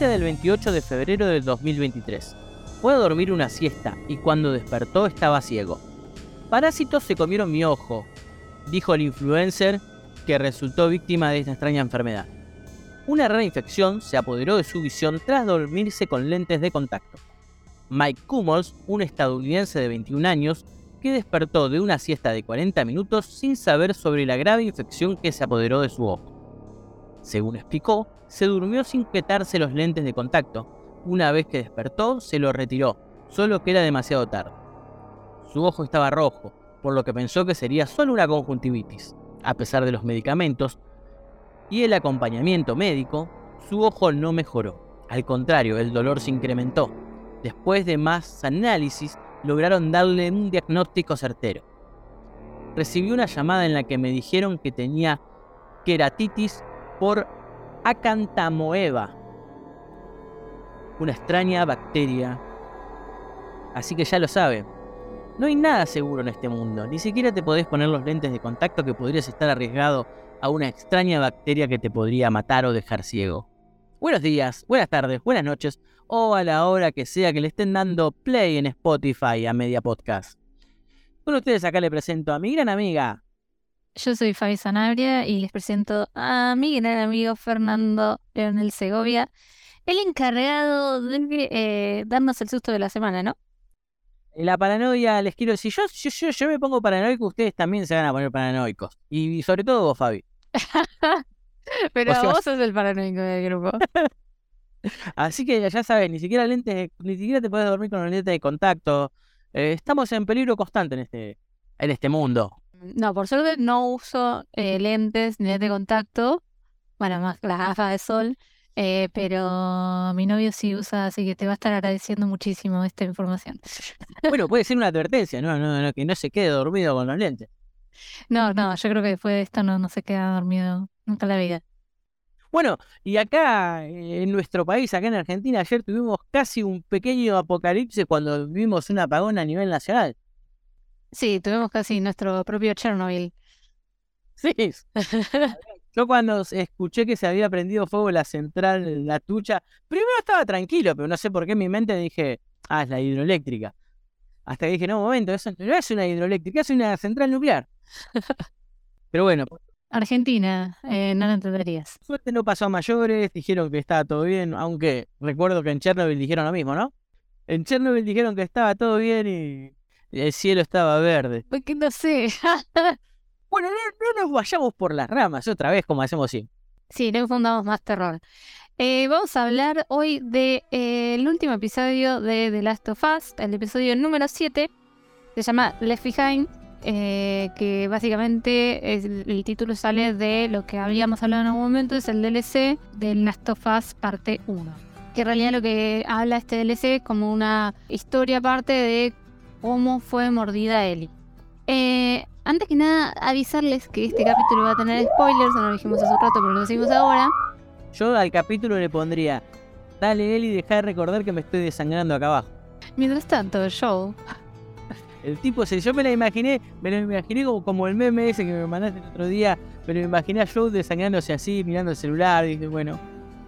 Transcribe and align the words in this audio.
Del 0.00 0.22
28 0.22 0.72
de 0.72 0.80
febrero 0.80 1.26
del 1.26 1.44
2023. 1.44 2.34
Fue 2.80 2.94
a 2.94 2.96
dormir 2.96 3.30
una 3.30 3.50
siesta 3.50 3.98
y 4.08 4.16
cuando 4.16 4.50
despertó 4.50 5.04
estaba 5.04 5.42
ciego. 5.42 5.78
Parásitos 6.48 7.04
se 7.04 7.14
comieron 7.14 7.52
mi 7.52 7.64
ojo, 7.64 8.06
dijo 8.70 8.94
el 8.94 9.02
influencer 9.02 9.78
que 10.26 10.38
resultó 10.38 10.88
víctima 10.88 11.30
de 11.30 11.40
esta 11.40 11.52
extraña 11.52 11.82
enfermedad. 11.82 12.26
Una 13.06 13.28
rara 13.28 13.44
infección 13.44 14.00
se 14.00 14.16
apoderó 14.16 14.56
de 14.56 14.64
su 14.64 14.80
visión 14.80 15.20
tras 15.24 15.44
dormirse 15.44 16.06
con 16.06 16.30
lentes 16.30 16.62
de 16.62 16.70
contacto. 16.70 17.18
Mike 17.90 18.22
Cummels, 18.26 18.74
un 18.86 19.02
estadounidense 19.02 19.80
de 19.80 19.88
21 19.88 20.26
años, 20.26 20.64
que 21.02 21.12
despertó 21.12 21.68
de 21.68 21.78
una 21.78 21.98
siesta 21.98 22.32
de 22.32 22.42
40 22.42 22.86
minutos 22.86 23.26
sin 23.26 23.54
saber 23.54 23.92
sobre 23.92 24.24
la 24.24 24.38
grave 24.38 24.62
infección 24.62 25.18
que 25.18 25.30
se 25.30 25.44
apoderó 25.44 25.82
de 25.82 25.90
su 25.90 26.06
ojo. 26.06 26.39
Según 27.22 27.56
explicó, 27.56 28.06
se 28.26 28.46
durmió 28.46 28.84
sin 28.84 29.04
quitarse 29.04 29.58
los 29.58 29.72
lentes 29.72 30.04
de 30.04 30.14
contacto. 30.14 30.66
Una 31.04 31.32
vez 31.32 31.46
que 31.46 31.58
despertó, 31.58 32.20
se 32.20 32.38
lo 32.38 32.52
retiró, 32.52 32.96
solo 33.28 33.62
que 33.62 33.72
era 33.72 33.80
demasiado 33.80 34.28
tarde. 34.28 34.52
Su 35.52 35.64
ojo 35.64 35.82
estaba 35.84 36.10
rojo, 36.10 36.52
por 36.82 36.94
lo 36.94 37.04
que 37.04 37.14
pensó 37.14 37.44
que 37.44 37.54
sería 37.54 37.86
solo 37.86 38.12
una 38.12 38.28
conjuntivitis. 38.28 39.16
A 39.42 39.54
pesar 39.54 39.84
de 39.84 39.92
los 39.92 40.04
medicamentos 40.04 40.78
y 41.70 41.84
el 41.84 41.92
acompañamiento 41.92 42.76
médico, 42.76 43.28
su 43.68 43.82
ojo 43.82 44.12
no 44.12 44.32
mejoró. 44.32 45.06
Al 45.08 45.24
contrario, 45.24 45.78
el 45.78 45.92
dolor 45.92 46.20
se 46.20 46.30
incrementó. 46.30 46.90
Después 47.42 47.86
de 47.86 47.96
más 47.96 48.44
análisis, 48.44 49.18
lograron 49.44 49.90
darle 49.90 50.30
un 50.30 50.50
diagnóstico 50.50 51.16
certero. 51.16 51.62
Recibí 52.76 53.10
una 53.10 53.26
llamada 53.26 53.66
en 53.66 53.74
la 53.74 53.82
que 53.82 53.98
me 53.98 54.10
dijeron 54.10 54.58
que 54.58 54.72
tenía 54.72 55.20
queratitis 55.84 56.62
por 57.00 57.26
Acantamoeba, 57.82 59.16
una 61.00 61.12
extraña 61.12 61.64
bacteria. 61.64 62.38
Así 63.74 63.96
que 63.96 64.04
ya 64.04 64.18
lo 64.18 64.28
sabe, 64.28 64.66
no 65.38 65.46
hay 65.46 65.56
nada 65.56 65.86
seguro 65.86 66.20
en 66.20 66.28
este 66.28 66.50
mundo, 66.50 66.86
ni 66.86 66.98
siquiera 66.98 67.32
te 67.32 67.42
podés 67.42 67.66
poner 67.66 67.88
los 67.88 68.04
lentes 68.04 68.30
de 68.30 68.38
contacto 68.38 68.84
que 68.84 68.92
podrías 68.92 69.26
estar 69.26 69.48
arriesgado 69.48 70.06
a 70.42 70.50
una 70.50 70.68
extraña 70.68 71.18
bacteria 71.18 71.66
que 71.68 71.78
te 71.78 71.90
podría 71.90 72.30
matar 72.30 72.66
o 72.66 72.72
dejar 72.74 73.02
ciego. 73.02 73.48
Buenos 73.98 74.20
días, 74.20 74.66
buenas 74.68 74.90
tardes, 74.90 75.22
buenas 75.24 75.44
noches, 75.44 75.80
o 76.06 76.34
a 76.34 76.44
la 76.44 76.66
hora 76.66 76.92
que 76.92 77.06
sea 77.06 77.32
que 77.32 77.40
le 77.40 77.48
estén 77.48 77.72
dando 77.72 78.12
play 78.12 78.58
en 78.58 78.66
Spotify 78.66 79.46
a 79.46 79.54
Media 79.54 79.80
Podcast. 79.80 80.38
Con 81.24 81.34
ustedes 81.34 81.64
acá 81.64 81.80
le 81.80 81.90
presento 81.90 82.34
a 82.34 82.38
mi 82.38 82.54
gran 82.54 82.68
amiga, 82.68 83.24
yo 83.94 84.16
soy 84.16 84.34
Fabi 84.34 84.56
Sanabria 84.56 85.26
y 85.26 85.40
les 85.40 85.52
presento 85.52 86.08
a 86.14 86.54
mi 86.56 86.80
gran 86.80 86.98
amigo 86.98 87.36
Fernando 87.36 88.20
Leonel 88.34 88.72
Segovia, 88.72 89.30
el 89.86 89.98
encargado 89.98 91.02
de 91.02 91.48
eh, 91.50 92.04
darnos 92.06 92.40
el 92.40 92.48
susto 92.48 92.72
de 92.72 92.78
la 92.78 92.88
semana, 92.88 93.22
¿no? 93.22 93.36
La 94.36 94.56
paranoia, 94.56 95.20
les 95.22 95.34
quiero 95.34 95.52
decir, 95.52 95.72
yo, 95.72 95.82
yo, 95.92 96.30
yo, 96.30 96.48
me 96.48 96.58
pongo 96.58 96.80
paranoico, 96.80 97.26
ustedes 97.26 97.54
también 97.54 97.86
se 97.86 97.94
van 97.96 98.04
a 98.04 98.12
poner 98.12 98.30
paranoicos. 98.30 98.96
Y, 99.08 99.42
sobre 99.42 99.64
todo 99.64 99.82
vos, 99.82 99.98
Fabi. 99.98 100.24
Pero 101.92 102.22
vos 102.22 102.44
sos 102.44 102.58
el 102.60 102.72
paranoico 102.72 103.20
del 103.20 103.44
grupo. 103.44 103.70
Así 105.16 105.44
que 105.44 105.68
ya 105.68 105.82
sabes, 105.82 106.08
ni 106.10 106.20
siquiera 106.20 106.46
lentes, 106.46 106.90
ni 107.00 107.16
siquiera 107.16 107.40
te 107.40 107.50
puedes 107.50 107.68
dormir 107.68 107.90
con 107.90 108.00
los 108.00 108.10
lentes 108.10 108.32
de 108.32 108.40
contacto. 108.40 109.12
Eh, 109.52 109.72
estamos 109.72 110.10
en 110.12 110.24
peligro 110.24 110.56
constante 110.56 110.94
en 110.94 111.00
este, 111.00 111.38
en 111.78 111.90
este 111.90 112.08
mundo. 112.08 112.59
No, 112.80 113.12
por 113.12 113.28
suerte 113.28 113.56
no 113.60 113.88
uso 113.88 114.44
eh, 114.52 114.78
lentes 114.78 115.38
ni 115.38 115.46
lentes 115.46 115.60
de 115.60 115.68
contacto. 115.68 116.42
Bueno, 116.98 117.20
más 117.20 117.38
las 117.42 117.58
gafas 117.58 117.92
de 117.92 117.98
sol. 117.98 118.38
Eh, 118.76 119.08
pero 119.12 120.14
mi 120.14 120.26
novio 120.26 120.52
sí 120.52 120.74
usa, 120.74 121.06
así 121.06 121.26
que 121.26 121.34
te 121.34 121.44
va 121.44 121.52
a 121.52 121.54
estar 121.54 121.72
agradeciendo 121.72 122.26
muchísimo 122.26 122.84
esta 122.84 123.04
información. 123.04 123.60
Bueno, 124.28 124.48
puede 124.48 124.64
ser 124.64 124.76
una 124.76 124.86
advertencia, 124.88 125.42
¿no? 125.42 125.58
no, 125.58 125.82
no 125.82 125.92
que 125.92 126.04
no 126.04 126.14
se 126.14 126.30
quede 126.30 126.48
dormido 126.48 126.94
con 126.94 127.06
los 127.06 127.18
lentes. 127.18 127.48
No, 128.28 128.54
no, 128.54 128.74
yo 128.74 128.88
creo 128.88 129.02
que 129.02 129.08
después 129.08 129.34
de 129.34 129.42
esto 129.42 129.62
no, 129.62 129.78
no 129.78 129.88
se 129.88 130.02
queda 130.02 130.34
dormido 130.34 130.88
nunca 131.04 131.26
en 131.26 131.30
la 131.30 131.36
vida. 131.38 131.62
Bueno, 132.52 132.78
y 133.04 133.16
acá 133.16 133.86
en 133.86 134.32
nuestro 134.32 134.64
país, 134.64 134.92
acá 134.94 135.06
en 135.06 135.14
Argentina, 135.14 135.60
ayer 135.60 135.82
tuvimos 135.82 136.18
casi 136.30 136.62
un 136.62 136.82
pequeño 136.82 137.36
apocalipsis 137.36 138.06
cuando 138.06 138.48
vimos 138.48 138.90
un 138.90 138.98
apagón 138.98 139.38
a 139.38 139.44
nivel 139.44 139.68
nacional. 139.68 140.16
Sí, 141.12 141.40
tuvimos 141.40 141.70
casi 141.70 142.00
nuestro 142.00 142.44
propio 142.44 142.72
Chernobyl. 142.74 143.32
Sí. 144.34 144.54
Yo 145.92 146.06
cuando 146.06 146.42
escuché 146.42 147.04
que 147.04 147.16
se 147.16 147.26
había 147.26 147.50
prendido 147.50 147.86
fuego 147.86 148.10
la 148.10 148.24
central, 148.24 149.06
la 149.06 149.18
tucha, 149.18 149.62
primero 149.88 150.08
estaba 150.18 150.44
tranquilo, 150.44 150.94
pero 150.94 151.08
no 151.08 151.16
sé 151.16 151.30
por 151.30 151.46
qué 151.46 151.52
en 151.52 151.58
mi 151.58 151.68
mente 151.68 151.96
dije, 151.96 152.40
ah, 152.68 152.84
es 152.84 152.88
la 152.88 153.00
hidroeléctrica. 153.00 153.74
Hasta 154.44 154.66
que 154.66 154.72
dije, 154.72 154.86
no, 154.86 154.98
un 154.98 155.04
momento, 155.04 155.32
eso 155.34 155.50
no 155.58 155.74
es 155.74 155.90
una 155.90 156.06
hidroeléctrica, 156.06 156.60
es 156.60 156.70
una 156.70 156.96
central 156.96 157.30
nuclear. 157.30 157.68
pero 159.10 159.24
bueno. 159.24 159.44
Argentina, 159.90 160.78
eh, 160.84 161.14
no 161.16 161.26
lo 161.26 161.32
entenderías. 161.32 161.98
Suerte 162.00 162.30
no 162.30 162.44
pasó 162.44 162.66
a 162.66 162.68
mayores, 162.68 163.32
dijeron 163.32 163.70
que 163.70 163.78
estaba 163.78 164.04
todo 164.04 164.22
bien, 164.22 164.54
aunque 164.54 165.08
recuerdo 165.18 165.64
que 165.64 165.72
en 165.72 165.80
Chernobyl 165.80 166.18
dijeron 166.18 166.44
lo 166.44 166.52
mismo, 166.52 166.76
¿no? 166.76 166.94
En 167.48 167.64
Chernobyl 167.64 168.04
dijeron 168.04 168.36
que 168.36 168.42
estaba 168.42 168.76
todo 168.76 168.98
bien 168.98 169.26
y 169.26 169.72
el 170.12 170.32
cielo 170.32 170.60
estaba 170.60 170.98
verde. 171.00 171.44
Porque 171.48 171.74
no 171.74 171.90
sé. 171.90 172.28
bueno, 173.50 173.68
no, 173.68 174.22
nos 174.22 174.32
vayamos 174.32 174.74
por 174.74 174.94
las 174.94 175.08
ramas 175.08 175.46
otra 175.48 175.70
vez 175.70 175.84
como 175.86 176.02
hacemos 176.02 176.30
siempre. 176.30 176.54
Sí, 176.88 177.12
no 177.12 177.26
fundamos 177.28 177.64
más 177.64 177.80
terror. 177.82 178.20
Eh, 178.78 179.06
vamos 179.08 179.36
a 179.36 179.44
hablar 179.44 179.84
hoy 179.88 180.20
del 180.20 180.30
de, 180.32 180.64
eh, 180.70 181.24
último 181.28 181.52
episodio 181.52 182.20
de 182.20 182.50
The 182.50 182.62
Last 182.62 182.88
of 182.88 183.02
Us, 183.04 183.34
el 183.38 183.54
episodio 183.54 183.94
número 183.94 184.26
7. 184.26 184.70
Se 185.34 185.42
llama 185.42 185.74
Left 185.80 186.02
Behind, 186.02 186.48
eh, 186.82 187.50
que 187.56 187.88
básicamente 187.88 188.94
el 188.94 189.44
título 189.44 189.76
sale 189.76 190.14
de 190.14 190.48
lo 190.48 190.66
que 190.66 190.78
habíamos 190.78 191.22
hablado 191.22 191.42
en 191.42 191.48
algún 191.48 191.62
momento, 191.62 191.94
es 191.94 192.08
el 192.08 192.22
DLC 192.22 192.78
de 192.96 193.14
Last 193.14 193.48
of 193.50 193.66
Us 193.66 193.94
parte 193.94 194.40
1. 194.46 194.74
Que 195.14 195.20
en 195.22 195.26
realidad 195.26 195.52
lo 195.52 195.62
que 195.62 196.04
habla 196.08 196.38
este 196.38 196.64
DLC 196.64 196.84
es 196.96 197.02
como 197.02 197.32
una 197.32 197.74
historia 197.88 198.38
aparte 198.38 198.72
de 198.72 199.12
cómo 199.60 200.00
fue 200.00 200.30
mordida 200.30 200.84
Ellie. 200.86 201.10
Eh, 201.66 202.24
antes 202.44 202.68
que 202.68 202.74
nada, 202.74 203.12
avisarles 203.20 203.88
que 203.88 204.06
este 204.06 204.24
capítulo 204.24 204.64
va 204.64 204.72
a 204.72 204.76
tener 204.76 205.06
spoilers, 205.14 205.54
no 205.54 205.62
lo 205.68 205.72
dijimos 205.74 206.02
hace 206.02 206.12
un 206.12 206.20
rato, 206.20 206.34
pero 206.34 206.52
lo 206.52 206.60
decimos 206.60 206.90
ahora. 206.90 207.28
Yo 207.92 208.16
al 208.16 208.30
capítulo 208.30 208.78
le 208.78 208.88
pondría, 208.88 209.42
dale 210.00 210.36
Ellie, 210.36 210.54
deja 210.54 210.76
de 210.76 210.82
recordar 210.82 211.24
que 211.24 211.32
me 211.32 211.42
estoy 211.42 211.60
desangrando 211.60 212.14
acá 212.14 212.26
abajo. 212.26 212.48
Mientras 212.96 213.26
tanto, 213.26 213.58
Joe. 213.68 214.14
El 215.22 215.36
tipo, 215.38 215.66
si 215.66 215.80
yo 215.80 215.92
me 215.92 216.02
la 216.02 216.10
imaginé, 216.10 216.60
me 216.80 216.90
lo 216.90 216.98
imaginé 216.98 217.44
como, 217.44 217.62
como 217.62 217.86
el 217.86 217.94
meme 217.94 218.30
ese 218.30 218.44
que 218.44 218.52
me 218.52 218.66
mandaste 218.66 219.00
el 219.00 219.06
otro 219.06 219.26
día, 219.26 219.58
me 219.86 219.94
lo 219.94 220.00
imaginé 220.00 220.40
a 220.40 220.46
Joe 220.46 220.70
desangrándose 220.70 221.34
así, 221.34 221.62
mirando 221.62 221.90
el 221.90 221.96
celular, 221.96 222.46
y 222.46 222.56
dije, 222.56 222.68
bueno, 222.68 222.98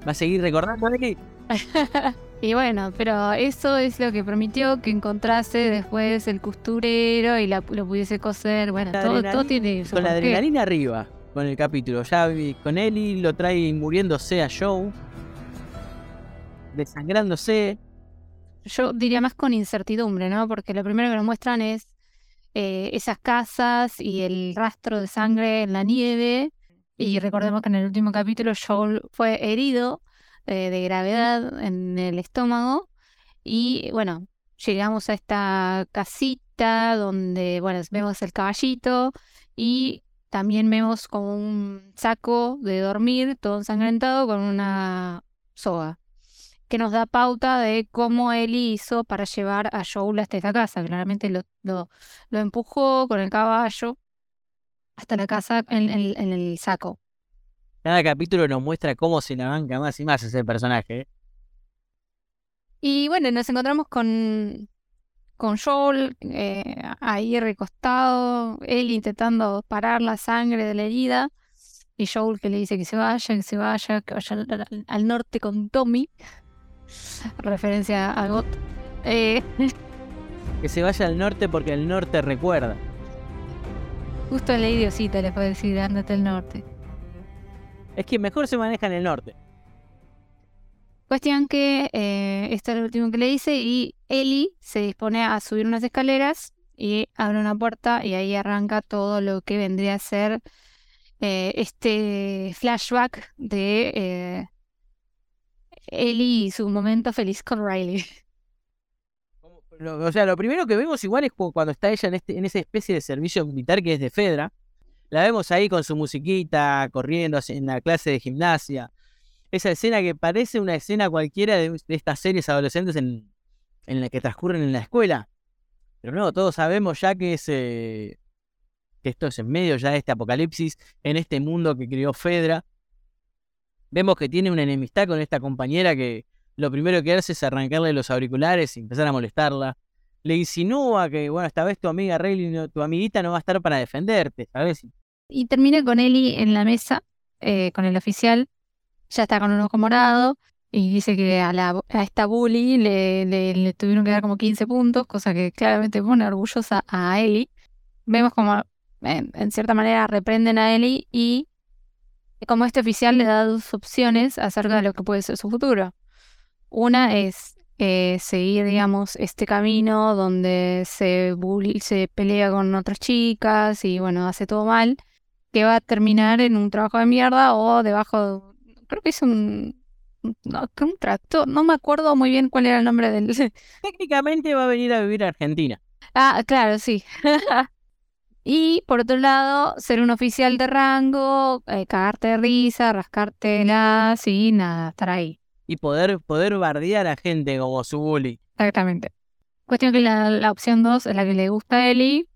va 0.07 0.11
a 0.11 0.15
seguir 0.15 0.43
recordando 0.43 0.87
Ellie. 0.89 1.17
Y 2.43 2.55
bueno, 2.55 2.93
pero 2.99 3.33
eso 3.35 3.77
es 3.77 4.01
lo 4.01 4.11
que 4.11 4.25
permitió 4.25 4.83
que 4.83 4.91
encontrase 4.91 5.59
después 5.59 6.27
el 6.27 6.41
costurero 6.41 7.39
y 7.39 7.47
lo 7.47 7.63
pudiese 7.63 8.19
coser. 8.19 8.73
Bueno, 8.73 8.91
todo, 8.91 9.45
tiene 9.45 9.85
Con 9.89 10.03
la 10.03 10.11
adrenalina 10.11 10.63
arriba, 10.63 11.07
con 11.35 11.47
el 11.47 11.57
capítulo. 11.57 12.03
Ya 12.03 12.29
con 12.65 12.79
Ellie 12.79 13.23
lo 13.23 13.33
trae 13.33 13.73
muriéndose 13.73 14.43
a 14.43 14.49
Joe, 14.51 14.91
desangrándose. 16.75 17.79
Yo 18.65 18.93
diría 18.93 19.21
más 19.21 19.35
con 19.35 19.55
incertidumbre, 19.55 20.29
¿no? 20.29 20.49
Porque 20.49 20.75
lo 20.75 20.83
primero 20.83 21.11
que 21.11 21.17
nos 21.17 21.25
muestran 21.25 21.63
es 21.63 21.87
eh, 22.55 22.91
esas 22.93 23.19
casas 23.19 24.01
y 24.01 24.23
el 24.23 24.57
rastro 24.57 25.01
de 25.01 25.07
sangre 25.07 25.63
en 25.63 25.73
la 25.73 25.85
nieve. 25.85 26.51
Y 26.99 27.21
recordemos 27.21 27.63
que 27.63 27.69
en 27.69 27.77
el 27.77 27.87
último 27.87 28.11
capítulo 28.11 28.51
Joel 28.67 29.01
fue 29.13 29.53
herido 29.53 30.01
eh, 30.47 30.71
de 30.71 30.83
gravedad 30.83 31.63
en 31.63 31.99
el 31.99 32.19
estómago. 32.19 32.89
Y 33.45 33.91
bueno, 33.93 34.27
llegamos 34.65 35.09
a 35.09 35.15
esta 35.15 35.87
casita 35.93 36.97
donde, 36.97 37.61
bueno, 37.61 37.81
vemos 37.91 38.23
el 38.23 38.33
caballito 38.33 39.13
y 39.57 40.03
también 40.31 40.71
vemos 40.71 41.09
como 41.09 41.35
un 41.35 41.93
saco 41.97 42.59
de 42.63 42.81
dormir 42.81 43.37
todo 43.41 43.59
ensangrentado 43.59 44.27
con 44.27 44.41
una 44.41 45.25
soga 45.55 45.99
que 46.69 46.79
nos 46.79 46.93
da 46.93 47.05
pauta 47.05 47.59
de 47.61 47.87
cómo 47.91 48.33
él 48.33 48.55
hizo 48.55 49.05
para 49.05 49.25
llevar 49.25 49.69
a 49.75 49.83
Joel 49.85 50.21
hasta 50.21 50.39
esta 50.39 50.55
casa. 50.55 50.83
Claramente 50.83 51.29
lo, 51.29 51.43
lo, 51.63 51.89
empujó 52.31 53.07
con 53.09 53.21
el 53.21 53.29
caballo 53.29 53.99
hasta 54.97 55.17
la 55.17 55.27
casa 55.27 55.65
en 55.69 56.33
el 56.33 56.59
saco. 56.59 57.02
Cada 57.83 58.05
capítulo 58.05 58.47
nos 58.47 58.63
muestra 58.63 58.95
cómo 58.95 59.21
se 59.21 59.35
la 59.35 59.49
banca 59.49 59.81
más 59.81 59.99
y 59.99 60.05
más 60.05 60.23
ese 60.23 60.45
personaje. 60.45 61.01
¿eh? 61.01 61.07
Y 62.81 63.09
bueno, 63.09 63.31
nos 63.33 63.49
encontramos 63.49 63.89
con, 63.89 64.69
con 65.37 65.57
Joel 65.59 66.17
eh, 66.21 66.77
ahí 67.01 67.41
recostado, 67.41 68.59
él 68.63 68.93
intentando 68.93 69.65
parar 69.67 70.01
la 70.01 70.17
sangre 70.17 70.65
de 70.65 70.75
la 70.75 70.85
herida. 70.85 71.29
y 71.97 72.07
Joel 72.07 72.39
que 72.39 72.51
le 72.51 72.59
dice 72.59 72.79
que 72.79 72.85
se 72.85 72.97
vaya, 72.97 73.35
que 73.35 73.43
se 73.43 73.57
vaya, 73.57 74.01
que 74.01 74.15
vaya 74.15 74.47
al, 74.87 75.07
norte 75.09 75.41
con 75.41 75.69
Tommy. 75.69 76.09
Referencia 77.39 78.13
a 78.13 78.29
Got. 78.29 78.47
Eh, 79.05 79.43
que 80.63 80.69
se 80.69 80.83
vaya 80.83 81.07
al 81.07 81.19
norte 81.19 81.49
porque 81.49 81.73
el 81.73 81.89
norte 81.89 82.23
recuerda. 82.23 82.77
Justo 84.31 84.57
la 84.57 84.69
idiosita 84.69 85.21
le 85.21 85.33
puede 85.33 85.49
decir, 85.49 85.81
ándate 85.81 86.13
al 86.13 86.23
norte. 86.23 86.72
Es 87.97 88.07
que 88.07 88.19
mejor 88.19 88.49
se 88.49 88.57
maneja 88.57 88.87
en 88.87 88.93
el 88.93 89.05
norte. 89.05 89.35
Cuestión 91.09 91.47
que 91.47 91.91
eh, 91.93 92.49
esto 92.53 92.73
es 92.73 92.79
lo 92.79 92.85
último 92.85 93.11
que 93.11 93.19
le 93.19 93.27
dice 93.27 93.57
y 93.57 93.95
Ellie 94.09 94.51
se 94.61 94.81
dispone 94.81 95.23
a 95.23 95.41
subir 95.41 95.67
unas 95.67 95.83
escaleras 95.83 96.55
y 96.75 97.09
abre 97.17 97.39
una 97.39 97.55
puerta 97.55 98.05
y 98.05 98.15
ahí 98.15 98.35
arranca 98.35 98.81
todo 98.81 99.21
lo 99.21 99.43
que 99.43 99.59
vendría 99.59 99.95
a 99.95 99.99
ser 99.99 100.41
eh, 101.21 101.53
este 101.57 102.55
flashback 102.59 103.35
de 103.37 103.93
eh, 103.95 104.47
Ellie 105.87 106.47
y 106.47 106.51
su 106.51 106.69
momento 106.69 107.13
feliz 107.13 107.43
con 107.43 107.65
Riley. 107.65 108.05
O 109.81 110.13
sea, 110.13 110.25
lo 110.27 110.37
primero 110.37 110.67
que 110.67 110.77
vemos 110.77 111.03
igual 111.05 111.25
es 111.25 111.33
cuando 111.33 111.73
está 111.73 111.91
ella 111.91 112.09
en, 112.09 112.15
este, 112.15 112.39
en 112.39 112.45
esa 112.45 112.59
especie 112.59 112.95
de 112.95 113.01
servicio 113.01 113.45
militar 113.45 113.83
que 113.83 113.95
es 113.95 114.01
de 114.01 114.11
Fedra. 114.11 114.53
La 115.13 115.25
vemos 115.25 115.51
ahí 115.51 115.69
con 115.69 115.85
su 115.85 115.95
musiquita, 115.95 116.89
corriendo 116.91 117.39
en 117.49 117.67
la 117.67 117.83
clase 117.83 118.13
de 118.13 118.19
gimnasia. 118.19 118.91
Esa 119.51 119.71
escena 119.71 120.01
que 120.01 120.15
parece 120.15 120.59
una 120.59 120.75
escena 120.75 121.11
cualquiera 121.11 121.57
de, 121.57 121.79
estas 121.89 122.19
series 122.19 122.49
adolescentes 122.49 122.97
en, 122.97 123.31
en 123.85 124.01
la 124.01 124.09
que 124.09 124.23
transcurren 124.23 124.63
en 124.63 124.73
la 124.73 124.79
escuela. 124.79 125.29
Pero 126.01 126.15
no, 126.15 126.33
todos 126.33 126.55
sabemos 126.55 126.99
ya 126.99 127.15
que, 127.15 127.35
es, 127.35 127.45
que 127.45 128.19
esto 129.03 129.27
es 129.27 129.39
en 129.39 129.49
medio 129.49 129.77
ya 129.77 129.91
de 129.91 129.99
este 129.99 130.13
apocalipsis, 130.13 130.79
en 131.03 131.19
este 131.19 131.41
mundo 131.41 131.77
que 131.77 131.87
creó 131.87 132.15
Fedra. 132.15 132.65
Vemos 133.91 134.17
que 134.17 134.31
tiene 134.31 134.51
una 134.51 134.63
enemistad 134.63 135.07
con 135.07 135.21
esta 135.21 135.41
compañera 135.41 135.95
que 135.95 136.25
lo 136.57 136.71
primero 136.71 137.03
que 137.03 137.13
hace 137.13 137.33
es 137.33 137.43
arrancarle 137.43 137.93
los 137.93 138.11
auriculares 138.11 138.79
y 138.79 138.81
empezar 138.81 139.07
a 139.07 139.13
molestarla. 139.13 139.77
Le 140.23 140.37
insinúa 140.37 141.11
que, 141.11 141.29
bueno, 141.29 141.47
esta 141.47 141.65
vez 141.65 141.79
tu 141.79 141.89
amiga 141.89 142.17
Rayleigh, 142.17 142.69
tu 142.69 142.81
amiguita 142.81 143.23
no 143.23 143.33
va 143.33 143.37
a 143.37 143.41
estar 143.41 143.61
para 143.61 143.77
defenderte, 143.77 144.49
¿sabes? 144.51 144.87
Y 145.35 145.47
termina 145.47 145.83
con 145.83 145.99
Eli 145.99 146.35
en 146.37 146.53
la 146.53 146.65
mesa, 146.65 147.03
eh, 147.41 147.73
con 147.73 147.87
el 147.87 147.97
oficial, 147.97 148.49
ya 149.09 149.23
está 149.23 149.41
con 149.41 149.51
un 149.51 149.61
ojo 149.61 149.79
morado, 149.79 150.37
y 150.71 150.93
dice 150.93 151.17
que 151.17 151.41
a, 151.41 151.53
la, 151.53 151.81
a 151.89 152.03
esta 152.03 152.27
bully 152.27 152.79
le, 152.79 153.75
tuvieron 153.75 154.05
que 154.05 154.11
dar 154.11 154.23
como 154.23 154.37
15 154.37 154.67
puntos, 154.67 155.07
cosa 155.07 155.35
que 155.35 155.53
claramente 155.53 156.03
pone 156.03 156.27
orgullosa 156.27 156.85
a 156.87 157.21
Ellie. 157.21 157.49
Vemos 158.07 158.33
como 158.35 158.63
en, 159.03 159.53
cierta 159.53 159.75
manera 159.75 160.07
reprenden 160.07 160.59
a 160.59 160.75
Ellie 160.75 161.07
y 161.11 161.49
como 162.47 162.65
este 162.65 162.81
oficial 162.81 163.19
le 163.19 163.25
da 163.25 163.45
dos 163.45 163.73
opciones 163.75 164.39
acerca 164.39 164.77
de 164.77 164.83
lo 164.83 164.93
que 164.93 165.03
puede 165.03 165.23
ser 165.23 165.37
su 165.37 165.51
futuro. 165.51 165.95
Una 166.71 167.17
es 167.17 167.55
eh, 167.79 168.19
seguir, 168.21 168.65
digamos, 168.65 169.17
este 169.17 169.47
camino 169.47 170.15
donde 170.15 170.85
se, 170.87 171.35
se 171.81 172.09
pelea 172.15 172.51
con 172.51 172.75
otras 172.75 172.99
chicas 172.99 173.85
y 173.85 173.99
bueno, 173.99 174.27
hace 174.27 174.47
todo 174.47 174.65
mal, 174.65 174.97
que 175.53 175.65
va 175.65 175.77
a 175.77 175.81
terminar 175.81 176.41
en 176.41 176.57
un 176.57 176.71
trabajo 176.71 176.99
de 176.99 177.07
mierda 177.07 177.55
o 177.55 177.83
debajo, 177.83 178.55
creo 178.89 179.03
que 179.03 179.11
es 179.11 179.23
un 179.23 179.83
no, 180.45 180.71
un 180.81 180.97
tractor, 180.99 181.49
no 181.49 181.65
me 181.65 181.75
acuerdo 181.75 182.15
muy 182.17 182.31
bien 182.31 182.49
cuál 182.49 182.67
era 182.67 182.79
el 182.79 182.85
nombre 182.85 183.11
del... 183.11 183.27
Técnicamente 183.83 184.55
va 184.55 184.65
a 184.65 184.69
venir 184.69 184.93
a 184.93 185.03
vivir 185.03 185.25
a 185.25 185.29
Argentina. 185.29 185.81
Ah, 186.15 186.43
claro, 186.47 186.79
sí. 186.79 187.03
y 188.45 188.83
por 188.87 189.01
otro 189.01 189.17
lado, 189.19 189.75
ser 189.79 190.01
un 190.01 190.11
oficial 190.11 190.59
de 190.59 190.67
rango, 190.67 191.63
eh, 191.67 191.87
cagarte 191.87 192.29
de 192.29 192.37
risa, 192.37 192.93
rascártelas 192.93 194.27
y 194.27 194.53
nada, 194.53 194.91
estar 194.91 195.11
ahí. 195.11 195.41
Y 195.67 195.77
poder, 195.77 196.21
poder 196.21 196.57
bardear 196.59 197.07
a 197.07 197.17
gente 197.17 197.59
como 197.59 197.83
su 197.85 197.99
bully. 197.99 198.41
Exactamente. 198.59 199.13
Cuestión 199.67 199.93
que 199.93 200.01
la, 200.01 200.31
la 200.31 200.51
opción 200.51 200.83
2 200.83 201.07
es 201.07 201.17
la 201.17 201.25
que 201.25 201.35
le 201.35 201.49
gusta 201.49 201.77
a 201.77 201.91
Eli. 201.91 202.29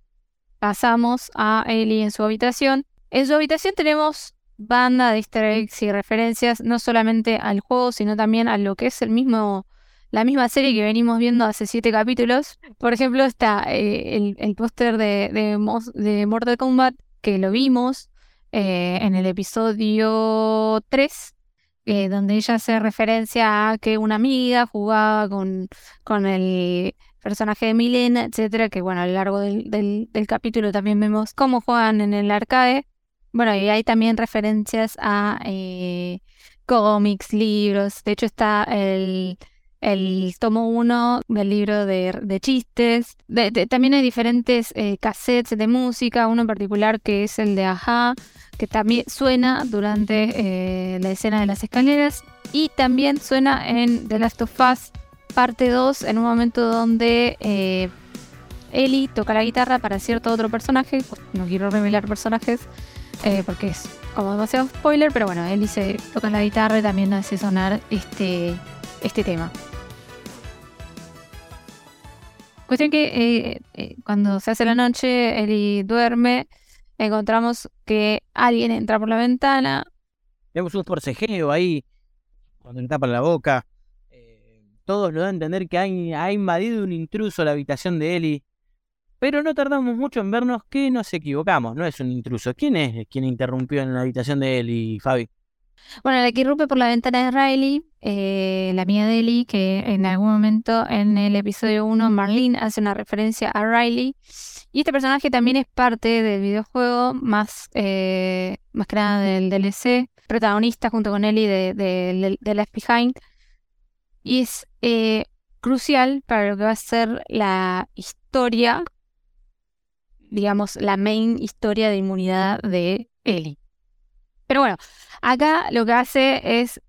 Pasamos 0.59 1.31
a 1.35 1.65
Eli 1.69 2.03
en 2.03 2.11
su 2.11 2.23
habitación. 2.23 2.87
En 3.17 3.27
su 3.27 3.33
habitación 3.33 3.73
tenemos 3.75 4.35
banda 4.59 5.11
de 5.11 5.17
easter 5.17 5.43
eggs 5.43 5.81
y 5.81 5.91
referencias 5.91 6.61
no 6.61 6.79
solamente 6.79 7.39
al 7.39 7.61
juego, 7.61 7.91
sino 7.91 8.15
también 8.15 8.47
a 8.47 8.59
lo 8.59 8.77
que 8.77 8.89
es 8.89 9.01
el 9.01 9.09
mismo, 9.09 9.67
la 10.11 10.23
misma 10.23 10.51
serie 10.51 10.75
que 10.75 10.83
venimos 10.83 11.19
viendo 11.19 11.47
hace 11.47 11.67
siete 11.67 11.91
capítulos. 11.91 12.59
Por 12.77 12.93
ejemplo, 12.93 13.25
está 13.25 13.65
eh, 13.69 14.19
el, 14.19 14.37
el 14.39 14.55
póster 14.55 14.99
de, 14.99 15.31
de, 15.33 16.27
Mortal 16.27 16.59
Kombat, 16.59 16.95
que 17.23 17.39
lo 17.39 17.51
vimos 17.53 18.11
eh, 18.53 18.99
en 19.01 19.15
el 19.15 19.25
episodio 19.25 20.83
3, 20.91 21.35
eh, 21.87 22.11
donde 22.11 22.35
ella 22.35 22.57
hace 22.57 22.79
referencia 22.81 23.71
a 23.71 23.79
que 23.79 23.97
una 23.97 24.17
amiga 24.17 24.67
jugaba 24.67 25.27
con, 25.31 25.69
con 26.05 26.27
el 26.27 26.95
personaje 27.23 27.65
de 27.65 27.73
Milena, 27.73 28.25
etcétera, 28.27 28.69
que 28.69 28.83
bueno, 28.83 29.01
a 29.01 29.07
lo 29.07 29.15
largo 29.15 29.41
del, 29.41 29.71
del, 29.71 30.11
del 30.13 30.27
capítulo 30.27 30.71
también 30.71 31.01
vemos 31.01 31.33
cómo 31.33 31.63
juegan 31.63 32.03
en 32.03 32.13
el 32.13 32.31
arcade. 32.31 32.85
Bueno, 33.37 33.55
y 33.55 33.69
hay 33.69 33.85
también 33.85 34.17
referencias 34.17 34.97
a 34.99 35.39
eh, 35.45 36.21
cómics, 36.65 37.35
libros. 37.35 38.03
De 38.03 38.13
hecho, 38.13 38.25
está 38.25 38.65
el, 38.65 39.37
el 39.83 40.35
tomo 40.41 40.71
1 40.71 41.21
del 41.29 41.51
libro 41.51 41.85
de, 41.85 42.39
chistes. 42.41 43.19
también 43.69 43.93
hay 43.93 44.01
diferentes 44.01 44.73
eh, 44.75 44.97
cassettes 44.99 45.59
de 45.59 45.67
música, 45.67 46.29
uno 46.29 46.41
en 46.41 46.47
particular 46.47 46.99
que 47.03 47.25
es 47.25 47.39
el 47.39 47.57
de 47.57 47.67
Aja, 47.67 48.15
que 48.57 48.67
también 48.67 49.05
suena 49.07 49.65
durante 49.67 50.95
eh, 50.95 50.99
la 51.01 51.11
escena 51.11 51.41
de 51.41 51.47
las 51.47 51.63
escaleras. 51.63 52.25
Y 52.55 52.71
también 52.75 53.21
suena 53.21 53.69
en 53.69 54.09
The 54.09 54.19
Last 54.19 54.41
of 54.41 54.59
Us 54.59 54.93
parte 55.35 55.69
2, 55.69 56.05
en 56.05 56.17
un 56.17 56.25
momento 56.25 56.73
donde 56.73 57.37
Ellie 58.73 59.09
toca 59.09 59.35
la 59.35 59.45
guitarra 59.45 59.79
para 59.79 59.99
cierto 59.99 60.33
otro 60.33 60.49
personaje. 60.49 61.05
No 61.35 61.45
quiero 61.45 61.69
revelar 61.69 62.09
personajes. 62.09 62.61
Eh, 63.25 63.43
porque 63.45 63.69
es 63.69 63.89
como 64.15 64.33
demasiado 64.33 64.69
spoiler, 64.69 65.13
pero 65.13 65.27
bueno, 65.27 65.45
él 65.45 65.61
dice, 65.61 65.97
toca 66.13 66.31
la 66.31 66.43
guitarra 66.43 66.79
y 66.79 66.83
también 66.83 67.13
hace 67.13 67.37
sonar 67.37 67.81
este, 67.91 68.55
este 69.03 69.25
tema. 69.25 69.51
Cuestión 72.67 72.91
que 72.91 73.05
eh, 73.05 73.61
eh, 73.75 73.97
cuando 74.05 74.41
se 74.41 74.51
hace 74.51 74.65
la 74.65 74.75
noche, 74.75 75.43
Eli 75.43 75.83
duerme, 75.83 76.49
encontramos 76.99 77.69
que 77.85 78.23
alguien 78.35 78.71
entra 78.71 78.99
por 78.99 79.09
la 79.09 79.17
ventana. 79.17 79.85
Vemos 80.53 80.75
un 80.75 80.85
forcejeo 80.85 81.53
ahí, 81.53 81.85
cuando 82.59 82.81
le 82.81 82.89
tapa 82.89 83.07
la 83.07 83.21
boca. 83.21 83.67
todos 84.85 85.13
lo 85.13 85.21
dan 85.21 85.29
a 85.29 85.31
entender 85.31 85.69
que 85.69 85.79
ha, 85.79 86.33
invadido 86.33 86.83
un 86.83 86.93
intruso 86.93 87.45
la 87.45 87.53
habitación 87.53 87.99
de 87.99 88.17
Eli. 88.17 88.45
Pero 89.19 89.43
no 89.43 89.55
tardamos 89.55 89.97
mucho 89.97 90.21
en 90.21 90.31
vernos 90.31 90.63
que 90.69 90.91
nos 90.91 91.13
equivocamos, 91.13 91.75
no 91.75 91.87
es 91.87 91.99
un 92.01 92.11
intruso. 92.11 92.55
¿Quién 92.55 92.77
es 92.77 93.07
quien 93.09 93.25
interrumpió 93.25 93.83
en 93.83 93.95
la 93.95 94.03
habitación 94.03 94.41
de 94.41 94.59
él 94.61 94.71
y 94.71 95.01
Fabi? 95.01 95.29
Bueno, 96.03 96.23
la 96.23 96.33
que 96.33 96.41
irrumpe 96.41 96.67
por 96.67 96.79
la 96.79 96.89
ventana 96.89 97.29
es 97.29 97.35
Riley, 97.35 97.83
eh, 98.01 98.73
la 98.75 98.85
mía 98.85 99.07
de 99.07 99.21
Ellie, 99.21 99.47
que 99.47 99.79
en 99.87 100.07
algún 100.07 100.29
momento 100.29 100.85
en 100.89 101.17
el 101.19 101.37
episodio 101.37 101.87
1 101.87 102.11
Marlene 102.11 102.59
hace 102.59 102.81
una 102.81 102.95
referencia 102.95 103.51
a 103.51 103.65
Riley. 103.65 104.17
Y 104.73 104.81
este 104.81 104.93
personaje 104.93 105.31
también 105.31 105.57
es 105.57 105.67
parte 105.75 106.23
del 106.23 106.43
videojuego, 106.43 107.15
más, 107.15 107.69
eh, 107.75 108.59
más 108.73 108.87
que 108.87 108.97
nada 108.97 109.21
del 109.23 109.49
DLC, 109.49 110.11
protagonista 110.29 110.91
junto 110.91 111.11
con 111.11 111.25
Ellie 111.25 111.49
de, 111.49 111.75
de, 111.75 112.37
de 112.41 112.55
Left 112.55 112.75
Behind. 112.75 113.15
Y 114.23 114.41
es 114.41 114.67
eh, 114.83 115.25
crucial 115.61 116.23
para 116.27 116.51
lo 116.51 116.57
que 116.57 116.65
va 116.65 116.71
a 116.71 116.77
ser 116.77 117.23
la 117.29 117.89
historia 117.95 118.85
digamos, 120.31 120.77
la 120.77 120.97
main 120.97 121.39
historia 121.39 121.91
de 121.91 121.97
inmunidad 121.97 122.61
de 122.61 123.09
Ellie. 123.25 123.59
Pero 124.47 124.61
bueno, 124.61 124.77
acá 125.23 125.67
lo 125.71 125.85
que 125.85 125.93
hace 125.93 126.61
es 126.61 126.81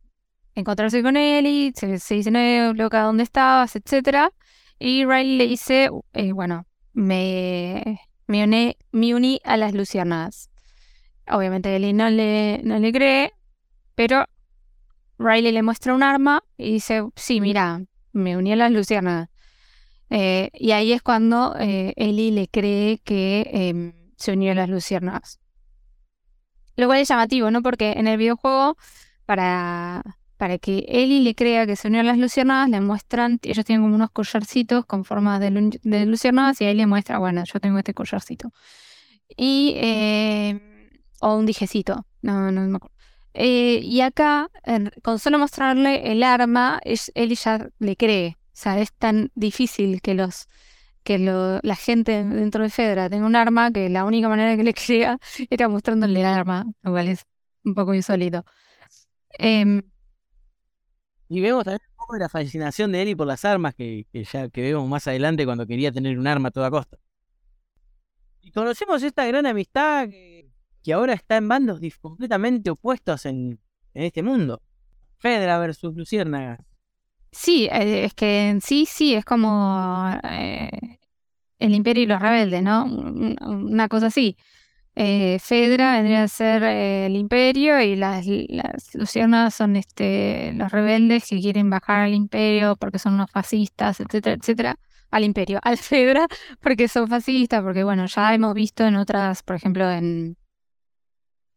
encontrarse 0.55 1.03
con 1.03 1.17
Ellie, 1.17 1.71
se, 1.75 1.87
dice, 1.87 2.31
no, 2.31 2.73
loca, 2.73 3.01
¿dónde 3.01 3.23
estabas? 3.23 3.75
etcétera. 3.75 4.31
Y 4.79 5.05
Riley 5.05 5.37
le 5.37 5.47
dice, 5.47 5.89
eh, 6.13 6.31
bueno, 6.33 6.67
me, 6.93 7.99
me, 8.27 8.75
uní, 9.15 9.39
a 9.43 9.57
las 9.57 9.73
luciérnagas. 9.73 10.49
Obviamente 11.29 11.75
Ellie 11.75 11.93
no 11.93 12.09
le, 12.09 12.61
no 12.63 12.79
le 12.79 12.91
cree, 12.91 13.33
pero 13.95 14.25
Riley 15.17 15.51
le 15.51 15.63
muestra 15.63 15.93
un 15.93 16.03
arma 16.03 16.43
y 16.57 16.73
dice, 16.73 17.03
sí, 17.15 17.41
mira, 17.41 17.81
me 18.11 18.37
uní 18.37 18.53
a 18.53 18.55
las 18.55 18.71
luciérnagas. 18.71 19.29
Eh, 20.09 20.49
y 20.53 20.71
ahí 20.71 20.93
es 20.93 21.01
cuando 21.01 21.55
eh, 21.59 21.93
Ellie 21.97 22.31
le 22.31 22.47
cree 22.47 22.99
que 22.99 23.49
em, 23.51 23.93
se 24.17 24.33
unió 24.33 24.51
a 24.51 24.55
las 24.55 24.69
luciérnagas. 24.69 25.39
Lo 26.75 26.87
cual 26.87 26.99
es 26.99 27.09
llamativo, 27.09 27.51
¿no? 27.51 27.61
Porque 27.61 27.93
en 27.93 28.07
el 28.07 28.17
videojuego, 28.17 28.77
para, 29.25 30.03
para 30.37 30.57
que 30.59 30.85
Ellie 30.87 31.21
le 31.21 31.35
crea 31.35 31.65
que 31.65 31.75
se 31.75 31.87
unió 31.87 32.01
a 32.01 32.03
las 32.03 32.17
luciérnagas, 32.17 32.69
le 32.69 32.81
muestran, 32.81 33.39
ellos 33.43 33.65
tienen 33.65 33.83
como 33.83 33.95
unos 33.95 34.11
collarcitos 34.11 34.85
con 34.85 35.03
forma 35.03 35.39
de, 35.39 35.49
luciérnagas 36.05 36.61
y 36.61 36.65
ahí 36.65 36.75
le 36.75 36.85
muestra, 36.85 37.17
bueno, 37.17 37.43
yo 37.51 37.59
tengo 37.59 37.79
este 37.79 37.93
collarcito. 37.93 38.51
Y 39.35 39.73
em, 39.77 40.61
o 41.21 41.35
un 41.35 41.45
dijecito, 41.45 42.05
no, 42.21 42.51
no 42.51 42.61
me 42.61 42.77
acuerdo. 42.77 42.95
Eh, 43.33 43.81
y 43.83 44.01
acá, 44.01 44.49
con 45.03 45.19
solo 45.19 45.37
mostrarle 45.39 46.11
el 46.11 46.23
arma, 46.23 46.79
él 46.83 47.35
ya 47.35 47.69
le 47.79 47.95
cree. 47.95 48.36
O 48.57 48.59
sea, 48.59 48.79
es 48.81 48.91
tan 48.91 49.31
difícil 49.35 50.01
que 50.01 50.15
los 50.15 50.47
que 51.03 51.19
la 51.19 51.75
gente 51.75 52.23
dentro 52.23 52.63
de 52.63 52.71
Fedra 52.71 53.07
tenga 53.07 53.27
un 53.27 53.35
arma 53.35 53.71
que 53.71 53.87
la 53.87 54.03
única 54.03 54.27
manera 54.29 54.57
que 54.57 54.63
le 54.63 54.73
crea 54.85 55.19
era 55.51 55.69
mostrándole 55.69 56.19
el 56.19 56.25
arma, 56.25 56.65
lo 56.81 56.91
cual 56.91 57.07
es 57.07 57.23
un 57.63 57.75
poco 57.75 57.93
insólito. 57.93 58.43
Em, 59.37 59.83
y 61.29 61.39
vemos 61.39 61.65
también 61.65 61.81
un 61.91 61.95
poco 61.97 62.13
de 62.15 62.19
la 62.21 62.29
fascinación 62.29 62.91
de 62.91 63.03
Eli 63.03 63.13
por 63.13 63.27
las 63.27 63.45
armas 63.45 63.75
que, 63.75 64.07
ya 64.11 64.49
que 64.49 64.61
vemos 64.63 64.89
más 64.89 65.07
adelante 65.07 65.45
cuando 65.45 65.67
quería 65.67 65.91
tener 65.91 66.17
un 66.17 66.25
arma 66.25 66.49
a 66.49 66.51
toda 66.51 66.71
costa. 66.71 66.97
Y 68.41 68.51
conocemos 68.51 69.03
esta 69.03 69.23
gran 69.27 69.45
amistad 69.45 70.09
que, 70.09 70.49
ahora 70.93 71.13
está 71.13 71.37
en 71.37 71.47
bandos 71.47 71.79
completamente 72.01 72.71
opuestos 72.71 73.27
en, 73.27 73.59
este 73.93 74.23
mundo. 74.23 74.63
Fedra 75.19 75.59
versus 75.59 75.95
Luciérnaga. 75.95 76.66
Sí, 77.31 77.67
eh, 77.71 78.05
es 78.05 78.13
que 78.13 78.49
en 78.49 78.61
sí, 78.61 78.85
sí, 78.85 79.13
es 79.15 79.25
como 79.25 80.09
eh, 80.23 80.69
el 81.59 81.73
imperio 81.75 82.03
y 82.03 82.07
los 82.07 82.21
rebeldes, 82.21 82.63
¿no? 82.63 82.85
Una 82.85 83.87
cosa 83.89 84.07
así. 84.07 84.37
Eh, 84.95 85.39
Fedra 85.39 85.93
vendría 85.93 86.23
a 86.23 86.27
ser 86.27 86.63
eh, 86.63 87.05
el 87.07 87.15
imperio 87.17 87.79
y 87.81 87.95
las, 87.95 88.25
las 88.25 89.55
son 89.55 89.75
este, 89.75 90.53
los 90.55 90.71
rebeldes 90.71 91.25
que 91.29 91.39
quieren 91.39 91.69
bajar 91.69 92.01
al 92.01 92.15
imperio 92.15 92.75
porque 92.77 92.99
son 92.99 93.13
unos 93.15 93.31
fascistas, 93.31 93.99
etcétera, 93.99 94.37
etcétera. 94.37 94.75
Al 95.11 95.23
imperio, 95.23 95.59
al 95.63 95.77
Fedra 95.77 96.27
porque 96.61 96.87
son 96.87 97.07
fascistas, 97.07 97.63
porque 97.63 97.83
bueno, 97.83 98.07
ya 98.07 98.33
hemos 98.33 98.53
visto 98.55 98.85
en 98.85 98.95
otras, 98.97 99.43
por 99.43 99.55
ejemplo, 99.57 99.89
en, 99.91 100.37